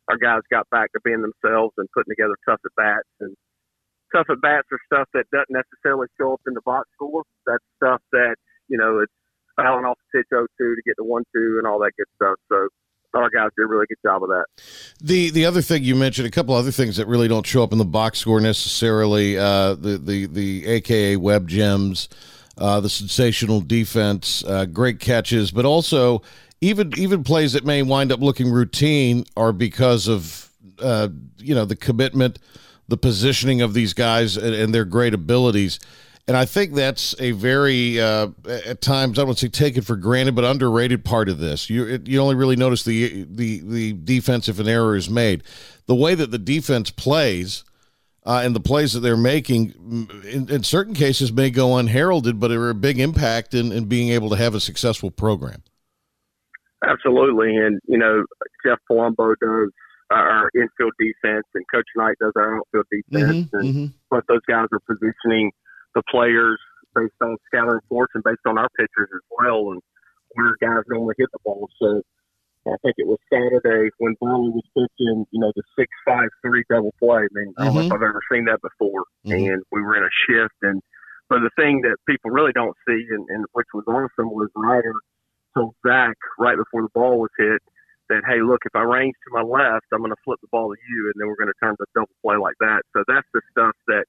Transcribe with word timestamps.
our 0.09 0.17
guys 0.17 0.41
got 0.51 0.69
back 0.69 0.91
to 0.93 0.99
being 1.03 1.21
themselves 1.21 1.73
and 1.77 1.87
putting 1.93 2.11
together 2.11 2.35
tough 2.47 2.61
at 2.63 2.73
bats. 2.75 3.13
And 3.19 3.35
tough 4.15 4.27
at 4.31 4.41
bats 4.41 4.67
are 4.71 4.81
stuff 4.87 5.07
that 5.13 5.29
doesn't 5.31 5.53
necessarily 5.53 6.07
show 6.19 6.33
up 6.33 6.41
in 6.47 6.53
the 6.53 6.65
box 6.65 6.89
score. 6.95 7.23
That's 7.45 7.63
stuff 7.77 8.01
that 8.11 8.35
you 8.67 8.77
know 8.77 8.99
it's 8.99 9.13
fouling 9.55 9.85
off 9.85 9.99
the 10.13 10.23
pitch 10.23 10.31
0-2 10.31 10.47
to 10.55 10.81
get 10.85 10.95
the 10.95 11.03
one-two 11.03 11.59
and 11.59 11.67
all 11.67 11.79
that 11.83 11.91
good 11.99 12.07
stuff. 12.15 12.39
So 12.47 12.69
our 13.13 13.29
guys 13.29 13.49
did 13.57 13.63
a 13.63 13.67
really 13.67 13.85
good 13.87 13.97
job 14.05 14.23
of 14.23 14.29
that. 14.29 14.45
The 15.01 15.31
the 15.31 15.45
other 15.45 15.61
thing 15.61 15.83
you 15.83 15.95
mentioned, 15.95 16.27
a 16.27 16.31
couple 16.31 16.55
other 16.55 16.71
things 16.71 16.97
that 16.97 17.07
really 17.07 17.27
don't 17.27 17.45
show 17.45 17.63
up 17.63 17.71
in 17.71 17.77
the 17.77 17.85
box 17.85 18.19
score 18.19 18.39
necessarily. 18.39 19.37
Uh, 19.37 19.75
the 19.75 19.97
the 19.97 20.25
the 20.27 20.67
AKA 20.67 21.17
web 21.17 21.47
gems, 21.47 22.09
uh, 22.57 22.79
the 22.79 22.89
sensational 22.89 23.61
defense, 23.61 24.43
uh, 24.45 24.65
great 24.65 24.99
catches, 24.99 25.51
but 25.51 25.65
also 25.65 26.21
even 26.61 26.91
even 26.97 27.23
plays 27.23 27.53
that 27.53 27.65
may 27.65 27.81
wind 27.81 28.11
up 28.11 28.19
looking 28.19 28.51
routine 28.51 29.25
are 29.37 29.53
because 29.53 30.07
of 30.07 30.49
uh, 30.79 31.09
you 31.37 31.55
know 31.55 31.65
the 31.65 31.75
commitment, 31.75 32.39
the 32.87 32.97
positioning 32.97 33.61
of 33.61 33.73
these 33.73 33.93
guys 33.93 34.37
and, 34.37 34.53
and 34.53 34.73
their 34.73 34.85
great 34.85 35.13
abilities. 35.13 35.79
And 36.29 36.37
I 36.37 36.45
think 36.45 36.75
that's 36.75 37.15
a 37.19 37.31
very, 37.31 37.99
uh, 37.99 38.27
at 38.47 38.81
times, 38.81 39.17
I 39.17 39.21
don't 39.21 39.29
want 39.29 39.39
to 39.39 39.47
say 39.47 39.49
taken 39.49 39.81
for 39.81 39.95
granted, 39.95 40.35
but 40.35 40.45
underrated 40.45 41.03
part 41.03 41.27
of 41.27 41.39
this. 41.39 41.71
You 41.71 41.87
it, 41.87 42.07
you 42.07 42.21
only 42.21 42.35
really 42.35 42.55
notice 42.55 42.83
the 42.83 43.25
the 43.27 43.61
the 43.61 43.93
defense 43.93 44.47
if 44.47 44.59
an 44.59 44.67
error 44.67 44.95
is 44.95 45.09
made. 45.09 45.41
The 45.87 45.95
way 45.95 46.13
that 46.13 46.29
the 46.29 46.37
defense 46.37 46.91
plays 46.91 47.63
uh, 48.27 48.41
and 48.43 48.55
the 48.55 48.59
plays 48.59 48.93
that 48.93 48.99
they're 48.99 49.17
making, 49.17 49.73
in, 50.31 50.47
in 50.51 50.61
certain 50.61 50.93
cases, 50.93 51.33
may 51.33 51.49
go 51.49 51.77
unheralded, 51.77 52.39
but 52.39 52.51
are 52.51 52.69
a 52.69 52.75
big 52.75 52.99
impact 52.99 53.55
in, 53.55 53.71
in 53.71 53.85
being 53.85 54.09
able 54.09 54.29
to 54.29 54.35
have 54.35 54.53
a 54.53 54.59
successful 54.59 55.09
program. 55.09 55.63
Absolutely, 56.87 57.55
and 57.55 57.79
you 57.87 57.97
know 57.97 58.23
Jeff 58.63 58.77
Palumbo 58.87 59.33
does 59.41 59.71
our 60.11 60.47
infield 60.53 60.93
defense, 60.99 61.45
and 61.55 61.65
Coach 61.73 61.87
Knight 61.95 62.17
does 62.21 62.33
our 62.35 62.57
outfield 62.59 62.85
defense, 62.91 63.49
Mhm, 63.49 63.59
and 63.59 63.75
mhm. 63.75 63.93
but 64.11 64.23
those 64.27 64.41
guys 64.47 64.67
are 64.71 64.79
positioning 64.87 65.49
the 65.95 66.03
players 66.09 66.59
based 66.95 67.13
on 67.21 67.37
scouting 67.47 67.73
reports 67.75 68.11
and 68.15 68.23
based 68.23 68.45
on 68.45 68.57
our 68.57 68.69
pitchers 68.77 69.09
as 69.13 69.25
well, 69.29 69.71
and 69.71 69.81
where 70.33 70.55
guys 70.61 70.83
normally 70.89 71.15
hit 71.17 71.29
the 71.31 71.39
ball. 71.43 71.69
So 71.81 72.01
I 72.67 72.75
think 72.83 72.95
it 72.97 73.07
was 73.07 73.17
Saturday 73.31 73.89
when 73.97 74.15
Burley 74.21 74.49
was 74.49 74.65
pitching, 74.75 75.25
you 75.31 75.39
know, 75.39 75.51
the 75.55 75.63
six 75.77 75.89
five 76.05 76.29
three 76.45 76.63
double 76.69 76.93
play. 76.99 77.23
I 77.23 77.27
mean, 77.31 77.53
I 77.57 77.65
don't 77.65 77.73
know 77.75 77.81
if 77.81 77.87
Mhm. 77.87 77.95
I've 77.95 78.03
ever 78.03 78.21
seen 78.31 78.45
that 78.45 78.61
before. 78.61 79.05
Mhm. 79.25 79.53
And 79.53 79.63
we 79.71 79.81
were 79.81 79.95
in 79.95 80.03
a 80.03 80.09
shift, 80.27 80.55
and 80.61 80.81
but 81.29 81.39
the 81.41 81.51
thing 81.55 81.81
that 81.81 81.97
people 82.07 82.31
really 82.31 82.51
don't 82.53 82.75
see, 82.87 83.05
and, 83.09 83.25
and 83.29 83.45
which 83.53 83.67
was 83.73 83.85
awesome, 83.87 84.31
was 84.31 84.49
Ryder 84.55 84.93
told 85.55 85.75
Zach 85.85 86.17
right 86.39 86.57
before 86.57 86.81
the 86.81 86.89
ball 86.93 87.19
was 87.19 87.29
hit 87.37 87.61
that, 88.09 88.23
hey, 88.25 88.41
look, 88.41 88.61
if 88.65 88.75
I 88.75 88.81
range 88.81 89.13
to 89.25 89.33
my 89.33 89.41
left, 89.43 89.85
I'm 89.93 89.99
going 89.99 90.09
to 90.09 90.21
flip 90.25 90.39
the 90.41 90.47
ball 90.51 90.73
to 90.73 90.81
you, 90.89 91.05
and 91.05 91.13
then 91.17 91.27
we're 91.27 91.35
going 91.37 91.53
to 91.53 91.59
turn 91.61 91.75
the 91.77 91.85
double 91.93 92.09
play 92.23 92.35
like 92.37 92.55
that. 92.59 92.81
So 92.93 93.03
that's 93.07 93.27
the 93.33 93.41
stuff 93.51 93.75
that 93.87 94.05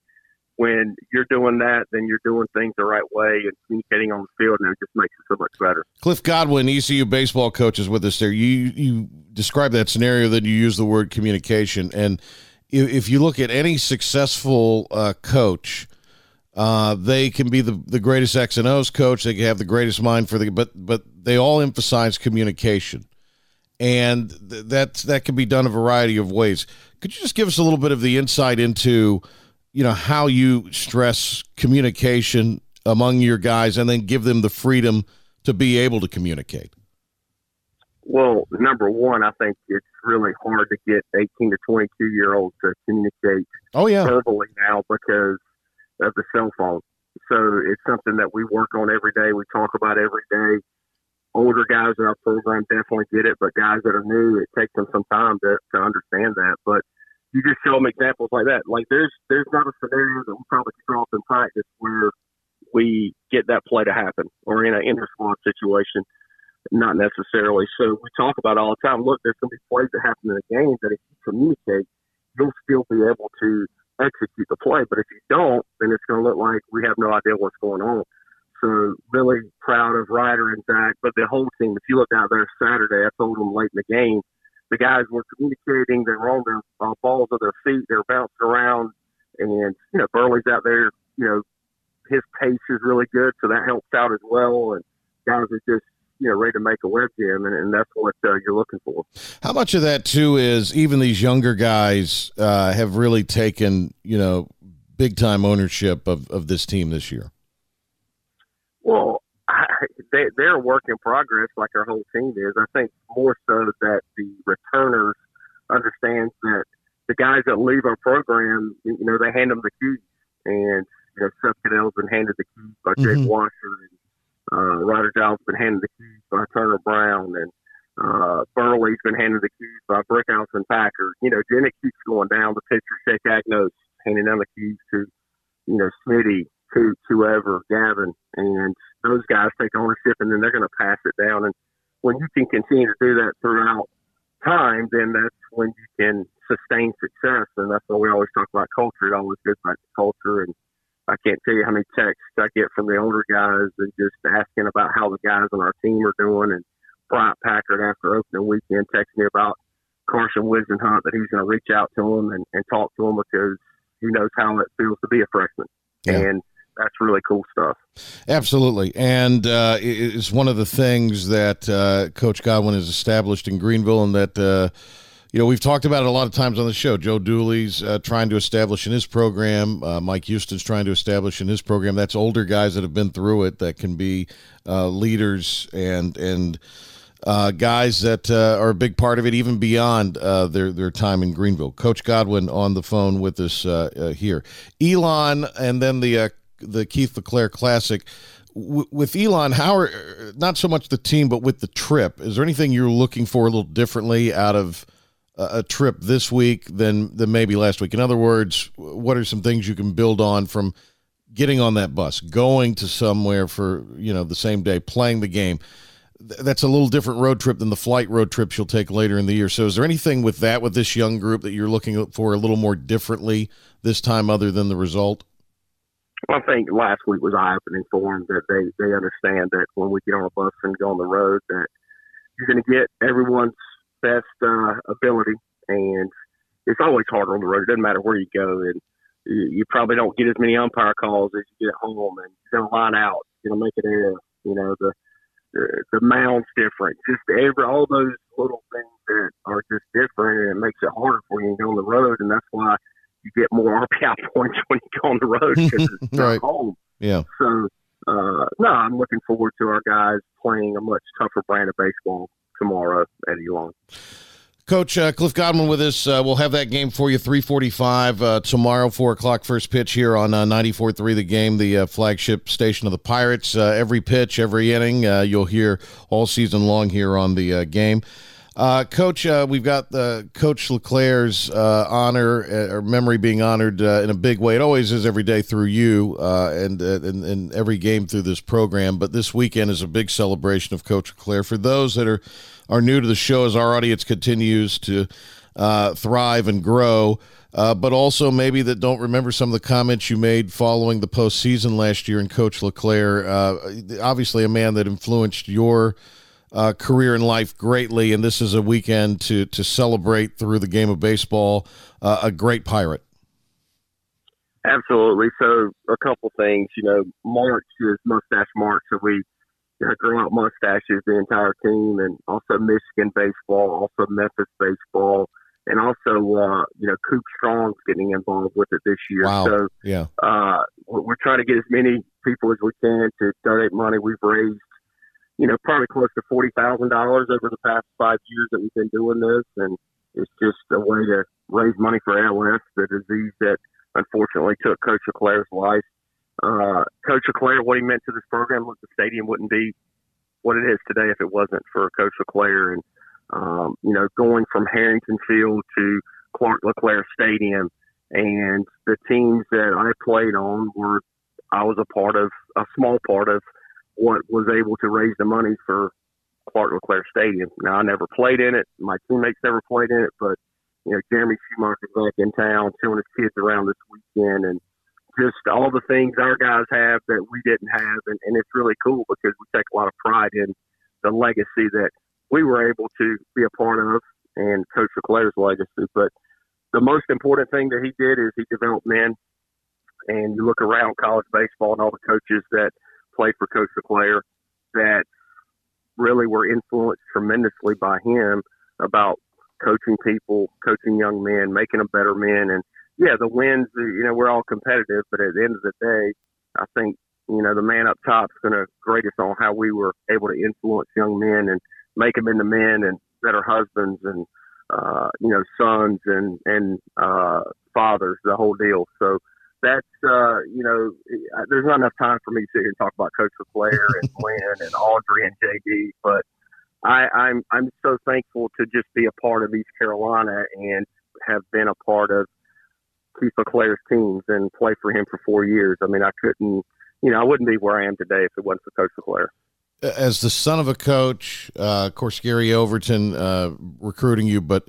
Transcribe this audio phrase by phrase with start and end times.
[0.61, 4.45] when you're doing that, then you're doing things the right way and communicating on the
[4.45, 5.87] field, and it just makes it so much better.
[6.03, 8.31] Cliff Godwin, ECU baseball coach, is with us there.
[8.31, 11.91] You you describe that scenario, then you use the word communication.
[11.95, 12.21] And
[12.69, 15.89] if, if you look at any successful uh, coach,
[16.55, 19.25] uh, they can be the, the greatest X and O's coach.
[19.25, 23.07] They can have the greatest mind for the, but but they all emphasize communication,
[23.79, 26.67] and th- that that can be done a variety of ways.
[27.01, 29.23] Could you just give us a little bit of the insight into,
[29.73, 35.05] you know, how you stress communication among your guys, and then give them the freedom
[35.45, 36.73] to be able to communicate?
[38.05, 42.57] Well, number one, I think it's really hard to get 18 to 22 year olds
[42.65, 44.05] to communicate Oh yeah.
[44.05, 45.39] verbally now because
[46.01, 46.81] of the cell phone.
[47.29, 49.33] So it's something that we work on every day.
[49.33, 50.63] We talk about every day.
[51.35, 54.73] Older guys in our program definitely get it, but guys that are new, it takes
[54.75, 56.57] them some time to, to understand that.
[56.65, 56.81] But
[57.33, 58.67] you just show them examples like that.
[58.67, 62.11] Like there's there's not a scenario that we probably could draw up in practice where
[62.75, 66.03] we get that play to happen or in an inter squad situation.
[66.71, 67.65] Not necessarily.
[67.81, 69.03] So we talk about all the time.
[69.03, 71.89] Look, there's going to be plays that happen in the game that if you communicate,
[72.37, 73.67] you'll still be able to
[73.97, 74.85] execute the play.
[74.89, 77.57] But if you don't, then it's going to look like we have no idea what's
[77.63, 78.05] going on.
[78.61, 81.73] So really proud of Ryder and Zach, but the whole team.
[81.73, 84.21] If you look out there Saturday, I told them late in the game,
[84.71, 86.05] the guys were communicating.
[86.05, 87.85] They were on their uh, balls of their feet.
[87.89, 88.93] They were bouncing around,
[89.39, 89.51] and
[89.93, 90.91] you know Burley's out there.
[91.17, 91.43] You know
[92.09, 94.75] his pace is really good, so that helps out as well.
[94.75, 94.85] And
[95.27, 95.85] guys are just
[96.19, 98.81] you know ready to make a web gem, and, and that's what uh, you're looking
[98.85, 99.05] for.
[99.43, 104.19] How much of that too is even these younger guys uh, have really taken you
[104.19, 104.49] know
[104.97, 107.33] big time ownership of, of this team this year?
[108.83, 109.23] Well,
[110.13, 112.55] they, they're a work in progress, like our whole team is.
[112.57, 115.15] I think more so that the returners
[115.71, 116.65] understand that
[117.09, 119.99] the guys that leave our program, you know, they hand them the keys,
[120.47, 123.27] and you know, Seth Caddell's been handed the keys by Jake Mhm.
[123.27, 123.51] Washer,
[123.83, 123.99] and
[124.53, 127.51] uh, Ryder Giles been handed the keys by Turner Brown, and
[128.03, 131.13] uh, Burley's been handed the keys by Brickhouse and Packer.
[131.23, 132.55] You know, it keeps going down.
[132.55, 133.71] The pitcher, Jake Agnos,
[134.07, 135.07] handing down the keys to,
[135.67, 140.67] you know, Smitty, to whoever, Gavin, and those guys take ownership, and then they're going
[140.67, 141.45] to pass it down.
[141.45, 141.55] And
[142.03, 143.89] when you can continue to do that throughout
[144.45, 147.47] time, then that's when you can sustain success.
[147.57, 149.13] And that's why we always talk about culture.
[149.13, 150.43] It always goes back to culture.
[150.43, 150.55] And
[151.09, 154.17] I can't tell you how many texts I get from the older guys and just
[154.25, 156.53] asking about how the guys on our team are doing.
[156.53, 156.65] And
[157.09, 159.59] Bryant Packard after opening weekend texted me about
[160.09, 163.17] Carson Whisenhunt that he's going to reach out to him and, and talk to him
[163.17, 163.59] because
[164.01, 165.67] he knows how it feels to be a freshman.
[166.07, 166.43] And
[166.81, 167.77] that's really cool stuff.
[168.29, 173.59] Absolutely, and uh, it's one of the things that uh, Coach Godwin has established in
[173.59, 174.75] Greenville, and that uh,
[175.33, 176.97] you know we've talked about it a lot of times on the show.
[176.97, 179.83] Joe Dooley's uh, trying to establish in his program.
[179.83, 181.95] Uh, Mike Houston's trying to establish in his program.
[181.95, 184.27] That's older guys that have been through it that can be
[184.67, 186.59] uh, leaders and and.
[187.27, 190.91] Uh, guys that uh, are a big part of it, even beyond uh, their their
[190.91, 191.71] time in Greenville.
[191.71, 193.65] Coach Godwin on the phone with us
[194.17, 194.43] here.
[194.81, 198.03] Elon, and then the the Keith LeClair Classic.
[198.55, 199.91] W- with Elon, how are
[200.37, 202.21] not so much the team, but with the trip?
[202.21, 204.87] Is there anything you're looking for a little differently out of
[205.37, 207.95] a, trip this week than than maybe last week?
[207.95, 210.75] In other words, what are some things you can build on from
[211.33, 215.29] getting on that bus, going to somewhere for you know the same day, playing the
[215.29, 215.59] game?
[216.23, 219.25] That's a little different road trip than the flight road trips you'll take later in
[219.25, 219.49] the year.
[219.49, 222.37] So, is there anything with that with this young group that you're looking for a
[222.37, 223.49] little more differently
[223.83, 225.25] this time, other than the result?
[226.29, 229.91] I think last week was eye opening for them that they they understand that when
[229.91, 231.67] we get on a bus and go on the road that
[232.39, 233.57] you're going to get everyone's
[234.03, 235.35] best uh, ability,
[235.69, 236.11] and
[236.67, 237.65] it's always harder on the road.
[237.65, 238.81] It doesn't matter where you go, and
[239.27, 242.33] you, you probably don't get as many umpire calls as you get at home, and
[242.53, 244.13] you're going to line out, you're going to make it air.
[244.45, 244.93] You know the
[245.53, 246.97] the, the mound's different.
[247.09, 251.21] Just every all those little things that are just different, and it makes it harder
[251.29, 252.77] for you to go on the road, and that's why
[253.25, 256.41] you get more RPI points when you go on the road because it's Right.
[256.41, 256.75] home.
[256.99, 257.23] Yeah.
[257.39, 257.69] So,
[258.07, 262.29] uh, no, I'm looking forward to our guys playing a much tougher brand of baseball
[262.59, 263.73] tomorrow at Elon.
[264.67, 266.07] Coach uh, Cliff Godwin with us.
[266.07, 270.17] Uh, we'll have that game for you 345 uh, tomorrow, 4 o'clock first pitch here
[270.17, 273.57] on uh, 94.3 The Game, the uh, flagship station of the Pirates.
[273.57, 277.65] Uh, every pitch, every inning, uh, you'll hear all season long here on the uh,
[277.65, 278.03] game.
[278.57, 283.81] Uh, Coach, uh, we've got the Coach LeClair's uh, honor uh, or memory being honored
[283.81, 284.57] uh, in a big way.
[284.57, 288.99] It always is every day through you uh, and, and every game through this program.
[288.99, 291.45] But this weekend is a big celebration of Coach LeClair.
[291.45, 292.21] For those that are
[292.69, 295.07] are new to the show, as our audience continues to
[295.95, 297.21] thrive and grow.
[297.53, 301.77] But also maybe that don't remember some of the comments you made following the postseason
[301.77, 302.19] last year.
[302.19, 303.57] And Coach LeClair, uh,
[304.03, 305.95] obviously a man that influenced your
[306.53, 310.69] uh, career in life greatly, and this is a weekend to to celebrate through the
[310.69, 311.67] game of baseball.
[312.03, 313.03] Uh, a great pirate.
[314.65, 315.29] Absolutely.
[315.41, 319.23] So a couple things, you know, March is mustache March, so we
[319.81, 325.31] you know, grow out mustaches the entire team, and also Michigan baseball, also Memphis baseball,
[325.67, 329.25] and also uh, you know Coop Strong's getting involved with it this year.
[329.25, 329.47] Wow.
[329.47, 330.07] So Yeah.
[330.23, 333.97] uh, we're we're trying to get as many people as we can to donate money.
[333.99, 334.59] We've raised,
[335.41, 338.75] you know, probably close to forty thousand dollars over the past five years that we've
[338.75, 339.79] been doing this, and
[340.15, 343.57] it's just a way to raise money for ALS, the disease that
[343.95, 345.81] unfortunately took Coach LeClair's life.
[346.43, 349.73] Uh, Coach LeClair, what he meant to this program, look, the stadium wouldn't be
[350.43, 352.83] what it is today if it wasn't for Coach LeClair, and
[353.33, 356.01] um, you know, going from Harrington Field to
[356.37, 357.71] Clark LeClair Stadium,
[358.11, 361.01] and the teams that I played on were
[361.51, 363.43] I was a part of a small part of
[363.97, 365.93] what was able to raise the money for
[366.51, 367.49] Clark LeClair Stadium.
[367.63, 368.67] Now I never played in it.
[368.79, 370.37] My teammates never played in it, but
[370.87, 374.61] you know, Jeremy Schumacher's back in town showing his kids around this weekend and
[375.19, 378.75] just all the things our guys have that we didn't have and, and it's really
[378.83, 380.55] cool because we take a lot of pride in
[381.03, 381.91] the legacy that
[382.31, 384.01] we were able to be a part of
[384.37, 385.87] and Coach LeClair's legacy.
[385.95, 386.11] But
[386.73, 389.15] the most important thing that he did is he developed men
[390.09, 392.71] and you look around college baseball and all the coaches that
[393.21, 394.23] played for Coach LeClair
[394.75, 395.05] that
[395.99, 398.43] really were influenced tremendously by him
[398.83, 399.17] about
[399.63, 402.49] coaching people, coaching young men, making them better men.
[402.51, 402.63] And
[402.97, 405.73] yeah, the wins, uh, you know, we're all competitive, but at the end of the
[405.81, 406.13] day,
[406.59, 406.97] I think,
[407.29, 409.93] you know, the man up top is going to grade us on how we were
[410.11, 411.61] able to influence young men and
[411.97, 414.25] make them into men and better husbands and,
[414.73, 417.41] uh, you know, sons and, and, uh,
[417.75, 418.85] fathers, the whole deal.
[418.99, 419.19] So,
[419.63, 420.93] that's uh, you know,
[421.49, 424.13] there's not enough time for me to sit here and talk about Coach LeClair and
[424.21, 426.23] Glenn and Audrey and JD, but
[426.85, 430.87] I, I'm I'm so thankful to just be a part of East Carolina and
[431.27, 432.27] have been a part of
[433.19, 435.77] Keith LeClair's teams and play for him for four years.
[435.83, 436.65] I mean, I couldn't,
[437.03, 439.33] you know, I wouldn't be where I am today if it wasn't for Coach LeClair.
[439.83, 444.69] As the son of a coach, uh, of course, Gary Overton uh, recruiting you, but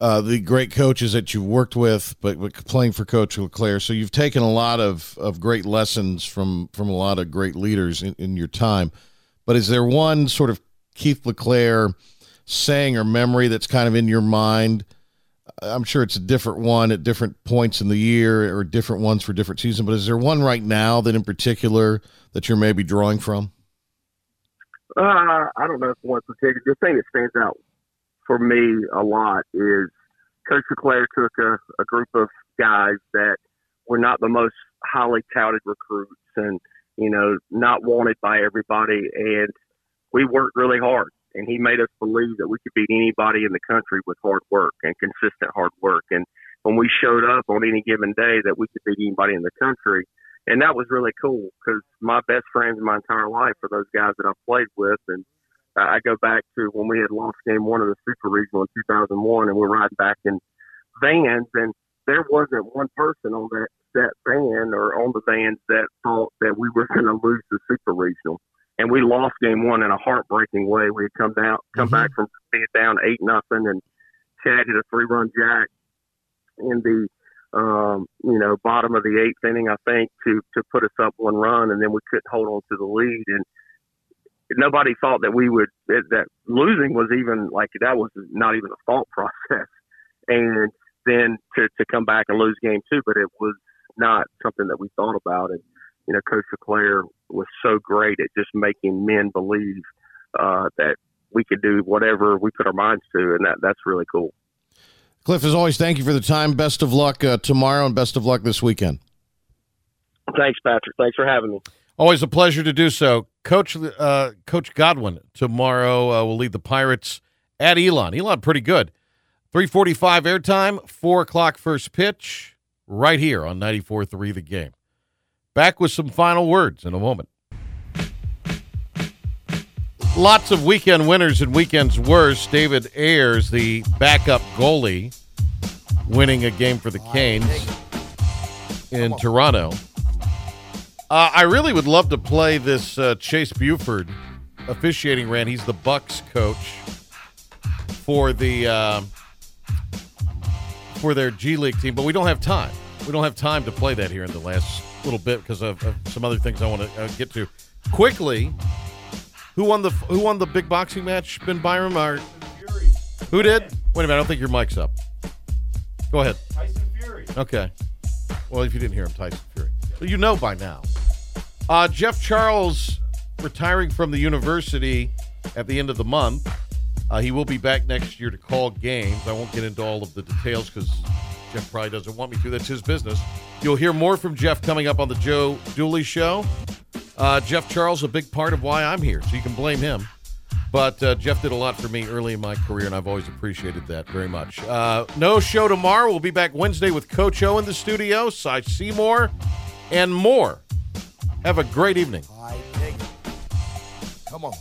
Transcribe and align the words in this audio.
uh, 0.00 0.20
the 0.22 0.40
great 0.40 0.70
coaches 0.70 1.12
that 1.12 1.34
you've 1.34 1.44
worked 1.44 1.76
with, 1.76 2.16
but, 2.20 2.40
but 2.40 2.54
playing 2.64 2.92
for 2.92 3.04
Coach 3.04 3.36
LeClair. 3.36 3.78
So 3.80 3.92
you've 3.92 4.10
taken 4.10 4.42
a 4.42 4.50
lot 4.50 4.80
of, 4.80 5.16
of 5.18 5.40
great 5.40 5.66
lessons 5.66 6.24
from, 6.24 6.70
from 6.72 6.88
a 6.88 6.96
lot 6.96 7.18
of 7.18 7.30
great 7.30 7.54
leaders 7.54 8.02
in, 8.02 8.14
in 8.18 8.36
your 8.36 8.46
time. 8.46 8.92
But 9.44 9.56
is 9.56 9.68
there 9.68 9.84
one 9.84 10.28
sort 10.28 10.48
of 10.48 10.60
Keith 10.94 11.26
LeClair 11.26 11.90
saying 12.46 12.96
or 12.96 13.04
memory 13.04 13.48
that's 13.48 13.66
kind 13.66 13.86
of 13.86 13.94
in 13.94 14.08
your 14.08 14.22
mind? 14.22 14.86
I'm 15.60 15.84
sure 15.84 16.02
it's 16.02 16.16
a 16.16 16.20
different 16.20 16.60
one 16.60 16.92
at 16.92 17.02
different 17.02 17.42
points 17.44 17.82
in 17.82 17.88
the 17.88 17.96
year 17.96 18.56
or 18.56 18.64
different 18.64 19.02
ones 19.02 19.22
for 19.22 19.34
different 19.34 19.60
seasons, 19.60 19.84
but 19.84 19.92
is 19.92 20.06
there 20.06 20.16
one 20.16 20.42
right 20.42 20.62
now 20.62 21.02
that 21.02 21.14
in 21.14 21.24
particular 21.24 22.00
that 22.32 22.48
you're 22.48 22.56
maybe 22.56 22.82
drawing 22.82 23.18
from? 23.18 23.52
Uh, 24.96 25.02
I 25.02 25.66
don't 25.66 25.78
know 25.78 25.90
if 25.90 25.98
one 26.00 26.22
particular. 26.26 26.62
The 26.64 26.74
thing 26.76 26.96
that 26.96 27.04
stands 27.10 27.32
out 27.36 27.58
for 28.30 28.38
me 28.38 28.86
a 28.94 29.02
lot 29.02 29.42
is 29.52 29.90
Coach 30.48 30.62
LeClair 30.70 31.08
took 31.18 31.32
a, 31.40 31.58
a 31.82 31.84
group 31.84 32.06
of 32.14 32.28
guys 32.60 32.94
that 33.12 33.38
were 33.88 33.98
not 33.98 34.20
the 34.20 34.28
most 34.28 34.54
highly 34.86 35.22
touted 35.34 35.60
recruits 35.64 36.14
and, 36.36 36.60
you 36.96 37.10
know, 37.10 37.38
not 37.50 37.82
wanted 37.82 38.14
by 38.22 38.38
everybody. 38.38 39.02
And 39.18 39.48
we 40.12 40.24
worked 40.24 40.54
really 40.54 40.78
hard. 40.78 41.10
And 41.34 41.48
he 41.48 41.58
made 41.58 41.80
us 41.80 41.90
believe 41.98 42.38
that 42.38 42.46
we 42.46 42.58
could 42.62 42.70
beat 42.76 42.94
anybody 42.94 43.42
in 43.42 43.50
the 43.50 43.66
country 43.66 43.98
with 44.06 44.16
hard 44.22 44.42
work 44.48 44.74
and 44.84 44.94
consistent 45.02 45.50
hard 45.52 45.72
work. 45.82 46.04
And 46.12 46.24
when 46.62 46.76
we 46.76 46.88
showed 47.02 47.24
up 47.24 47.46
on 47.48 47.66
any 47.66 47.82
given 47.82 48.14
day, 48.16 48.38
that 48.46 48.54
we 48.56 48.66
could 48.70 48.82
beat 48.86 49.10
anybody 49.10 49.34
in 49.34 49.42
the 49.42 49.54
country. 49.58 50.06
And 50.46 50.62
that 50.62 50.76
was 50.76 50.86
really 50.88 51.12
cool 51.20 51.50
because 51.58 51.82
my 52.00 52.20
best 52.28 52.44
friends 52.52 52.78
in 52.78 52.84
my 52.84 53.02
entire 53.02 53.28
life 53.28 53.58
are 53.64 53.70
those 53.70 53.90
guys 53.92 54.14
that 54.18 54.28
I've 54.28 54.46
played 54.46 54.70
with. 54.76 55.02
And 55.08 55.24
I 55.82 56.00
go 56.04 56.16
back 56.20 56.42
to 56.58 56.70
when 56.72 56.88
we 56.88 56.98
had 57.00 57.10
lost 57.10 57.36
game 57.46 57.64
one 57.64 57.80
of 57.80 57.88
the 57.88 57.96
Super 58.06 58.28
Regional 58.28 58.62
in 58.62 58.68
2001, 58.88 59.48
and 59.48 59.56
we're 59.56 59.68
riding 59.68 59.96
back 59.98 60.16
in 60.24 60.38
vans, 61.00 61.46
and 61.54 61.72
there 62.06 62.24
wasn't 62.30 62.74
one 62.74 62.88
person 62.96 63.34
on 63.34 63.48
that 63.52 63.68
that 63.94 64.12
van 64.26 64.72
or 64.72 65.02
on 65.02 65.12
the 65.14 65.20
vans 65.26 65.58
that 65.68 65.86
thought 66.04 66.32
that 66.40 66.56
we 66.56 66.68
were 66.74 66.86
going 66.94 67.06
to 67.06 67.18
lose 67.22 67.42
the 67.50 67.58
Super 67.68 67.92
Regional. 67.92 68.40
And 68.78 68.90
we 68.90 69.02
lost 69.02 69.34
game 69.42 69.66
one 69.66 69.82
in 69.82 69.90
a 69.90 69.96
heartbreaking 69.98 70.66
way. 70.68 70.90
We 70.90 71.04
had 71.04 71.14
come 71.18 71.34
down, 71.34 71.58
come 71.76 71.88
Mm-hmm. 71.88 71.94
back 71.94 72.10
from 72.14 72.28
being 72.52 72.64
down 72.74 72.96
eight 73.04 73.18
nothing, 73.20 73.66
and 73.66 73.82
Chad 74.44 74.66
hit 74.66 74.76
a 74.76 74.82
three 74.90 75.06
run 75.08 75.30
jack 75.38 75.68
in 76.58 76.80
the 76.82 77.08
um, 77.52 78.06
you 78.22 78.38
know 78.38 78.56
bottom 78.62 78.94
of 78.94 79.02
the 79.02 79.20
eighth 79.20 79.48
inning, 79.48 79.68
I 79.68 79.76
think, 79.84 80.10
to 80.24 80.40
to 80.54 80.62
put 80.70 80.84
us 80.84 80.90
up 81.02 81.14
one 81.16 81.34
run, 81.34 81.70
and 81.70 81.82
then 81.82 81.92
we 81.92 82.00
couldn't 82.08 82.30
hold 82.30 82.48
on 82.48 82.60
to 82.70 82.76
the 82.78 82.84
lead. 82.86 83.24
And 83.26 83.44
nobody 84.56 84.92
thought 85.00 85.20
that 85.22 85.34
we 85.34 85.48
would 85.48 85.68
that, 85.88 86.02
that 86.10 86.26
losing 86.46 86.94
was 86.94 87.08
even 87.16 87.48
like 87.50 87.70
that 87.80 87.96
was 87.96 88.10
not 88.30 88.56
even 88.56 88.70
a 88.70 88.80
thought 88.86 89.08
process. 89.12 89.66
And 90.28 90.70
then 91.06 91.38
to 91.56 91.68
to 91.78 91.84
come 91.90 92.04
back 92.04 92.26
and 92.28 92.38
lose 92.38 92.56
game 92.62 92.80
two, 92.92 93.00
but 93.06 93.16
it 93.16 93.28
was 93.40 93.54
not 93.96 94.26
something 94.42 94.66
that 94.68 94.78
we 94.78 94.88
thought 94.96 95.16
about. 95.16 95.50
And 95.50 95.60
you 96.06 96.14
know, 96.14 96.20
Coach 96.28 96.44
LeClair 96.52 97.02
was 97.28 97.46
so 97.62 97.78
great 97.82 98.18
at 98.20 98.28
just 98.36 98.50
making 98.54 99.06
men 99.06 99.30
believe 99.32 99.82
uh, 100.38 100.68
that 100.78 100.96
we 101.32 101.44
could 101.44 101.62
do 101.62 101.82
whatever 101.84 102.36
we 102.36 102.50
put 102.50 102.66
our 102.66 102.72
minds 102.72 103.02
to, 103.14 103.34
and 103.34 103.46
that 103.46 103.58
that's 103.62 103.80
really 103.86 104.04
cool. 104.10 104.32
Cliff, 105.24 105.44
as 105.44 105.54
always, 105.54 105.76
thank 105.76 105.98
you 105.98 106.04
for 106.04 106.14
the 106.14 106.20
time. 106.20 106.54
Best 106.54 106.82
of 106.82 106.92
luck 106.92 107.22
uh, 107.22 107.36
tomorrow 107.36 107.84
and 107.86 107.94
best 107.94 108.16
of 108.16 108.24
luck 108.24 108.42
this 108.42 108.62
weekend. 108.62 109.00
Thanks, 110.36 110.58
Patrick. 110.64 110.96
Thanks 110.96 111.16
for 111.16 111.26
having 111.26 111.50
me. 111.50 111.60
Always 112.00 112.22
a 112.22 112.28
pleasure 112.28 112.62
to 112.62 112.72
do 112.72 112.88
so. 112.88 113.26
Coach 113.44 113.76
uh, 113.76 114.30
Coach 114.46 114.72
Godwin 114.72 115.20
tomorrow 115.34 116.10
uh, 116.10 116.24
will 116.24 116.38
lead 116.38 116.52
the 116.52 116.58
Pirates 116.58 117.20
at 117.60 117.76
Elon. 117.76 118.14
Elon 118.14 118.40
pretty 118.40 118.62
good. 118.62 118.90
345 119.52 120.24
airtime, 120.24 120.88
4 120.88 121.20
o'clock 121.20 121.58
first 121.58 121.92
pitch, 121.92 122.56
right 122.86 123.20
here 123.20 123.44
on 123.44 123.60
94.3 123.60 124.32
The 124.32 124.40
Game. 124.40 124.70
Back 125.52 125.78
with 125.78 125.92
some 125.92 126.08
final 126.08 126.46
words 126.46 126.86
in 126.86 126.94
a 126.94 126.98
moment. 126.98 127.28
Lots 130.16 130.52
of 130.52 130.64
weekend 130.64 131.06
winners 131.06 131.42
and 131.42 131.54
weekends 131.54 132.00
worst. 132.00 132.50
David 132.50 132.90
Ayers, 132.94 133.50
the 133.50 133.84
backup 133.98 134.40
goalie, 134.56 135.14
winning 136.08 136.46
a 136.46 136.50
game 136.50 136.78
for 136.78 136.88
the 136.88 137.00
Canes 137.12 137.66
in 138.90 139.14
Toronto. 139.18 139.72
Uh, 141.10 141.28
I 141.34 141.42
really 141.42 141.72
would 141.72 141.88
love 141.88 142.08
to 142.10 142.18
play 142.18 142.58
this 142.58 142.96
uh, 142.96 143.16
Chase 143.16 143.52
Buford 143.52 144.08
officiating 144.68 145.28
rant. 145.28 145.48
He's 145.48 145.64
the 145.64 145.72
Bucks 145.72 146.22
coach 146.32 146.56
for 148.04 148.32
the 148.32 148.68
uh, 148.68 149.00
for 151.00 151.12
their 151.12 151.32
G 151.32 151.56
League 151.56 151.80
team, 151.80 151.96
but 151.96 152.04
we 152.04 152.12
don't 152.12 152.28
have 152.28 152.40
time. 152.40 152.70
We 153.06 153.12
don't 153.12 153.24
have 153.24 153.34
time 153.34 153.64
to 153.64 153.72
play 153.72 153.94
that 153.94 154.12
here 154.12 154.22
in 154.22 154.30
the 154.30 154.38
last 154.38 154.84
little 155.04 155.18
bit 155.18 155.40
because 155.40 155.62
of, 155.62 155.82
of 155.82 155.96
some 156.06 156.24
other 156.24 156.38
things 156.38 156.62
I 156.62 156.68
want 156.68 156.82
to 156.82 157.02
uh, 157.02 157.08
get 157.18 157.32
to 157.32 157.48
quickly. 157.90 158.54
Who 159.56 159.64
won 159.64 159.82
the 159.82 159.90
Who 159.90 160.20
won 160.20 160.38
the 160.38 160.46
big 160.46 160.68
boxing 160.68 161.04
match? 161.04 161.44
Ben 161.44 161.58
Byram 161.58 161.96
or 161.96 162.18
Fury. 162.18 162.92
who 163.32 163.42
did? 163.42 163.62
Wait 163.62 164.04
a 164.04 164.06
minute, 164.06 164.14
I 164.14 164.16
don't 164.16 164.26
think 164.26 164.38
your 164.38 164.48
mic's 164.48 164.78
up. 164.78 164.92
Go 166.12 166.20
ahead. 166.20 166.36
Tyson 166.52 166.82
Fury. 167.00 167.26
Okay. 167.36 167.72
Well, 168.48 168.62
if 168.62 168.72
you 168.72 168.78
didn't 168.78 168.94
hear 168.94 169.06
him, 169.06 169.12
Tyson 169.12 169.40
Fury. 169.56 169.70
You 170.00 170.16
know 170.16 170.36
by 170.36 170.54
now. 170.54 170.82
Uh, 171.68 171.86
Jeff 171.88 172.22
Charles 172.22 172.98
retiring 173.42 173.90
from 173.90 174.10
the 174.10 174.18
university 174.18 175.10
at 175.56 175.66
the 175.66 175.78
end 175.78 175.90
of 175.90 175.96
the 175.96 176.04
month. 176.04 176.50
Uh, 177.10 177.20
he 177.20 177.30
will 177.30 177.44
be 177.44 177.58
back 177.58 177.86
next 177.86 178.20
year 178.20 178.30
to 178.30 178.38
call 178.38 178.70
games. 178.70 179.26
I 179.26 179.32
won't 179.32 179.52
get 179.52 179.64
into 179.64 179.82
all 179.82 180.02
of 180.02 180.14
the 180.14 180.22
details 180.22 180.70
because 180.70 180.88
Jeff 181.52 181.70
probably 181.70 181.90
doesn't 181.90 182.16
want 182.16 182.30
me 182.30 182.38
to. 182.42 182.50
That's 182.50 182.68
his 182.68 182.82
business. 182.82 183.20
You'll 183.62 183.76
hear 183.76 183.92
more 183.92 184.16
from 184.16 184.34
Jeff 184.34 184.62
coming 184.62 184.86
up 184.86 185.00
on 185.00 185.08
the 185.08 185.16
Joe 185.16 185.58
Dooley 185.74 186.02
Show. 186.02 186.44
Uh, 187.18 187.40
Jeff 187.40 187.68
Charles, 187.68 188.02
a 188.02 188.08
big 188.08 188.30
part 188.30 188.52
of 188.52 188.62
why 188.62 188.84
I'm 188.84 189.02
here, 189.02 189.20
so 189.22 189.36
you 189.36 189.42
can 189.42 189.54
blame 189.54 189.78
him. 189.78 190.08
But 190.72 191.02
uh, 191.02 191.16
Jeff 191.16 191.42
did 191.42 191.52
a 191.52 191.56
lot 191.56 191.76
for 191.76 191.88
me 191.88 192.06
early 192.06 192.32
in 192.32 192.40
my 192.40 192.54
career, 192.54 192.86
and 192.86 192.94
I've 192.94 193.08
always 193.08 193.26
appreciated 193.28 193.86
that 193.88 194.08
very 194.08 194.28
much. 194.28 194.60
Uh, 194.60 195.04
no 195.16 195.40
show 195.40 195.66
tomorrow. 195.68 196.08
We'll 196.08 196.20
be 196.20 196.30
back 196.30 196.54
Wednesday 196.54 196.90
with 196.90 197.08
Coach 197.08 197.42
O 197.42 197.58
in 197.58 197.64
the 197.64 197.74
studio, 197.74 198.30
Cy 198.30 198.60
Seymour, 198.60 199.30
and 199.90 200.14
more. 200.14 200.60
Have 201.44 201.58
a 201.58 201.64
great 201.64 201.96
evening. 201.96 202.22
Come 204.28 204.44
on. 204.44 204.52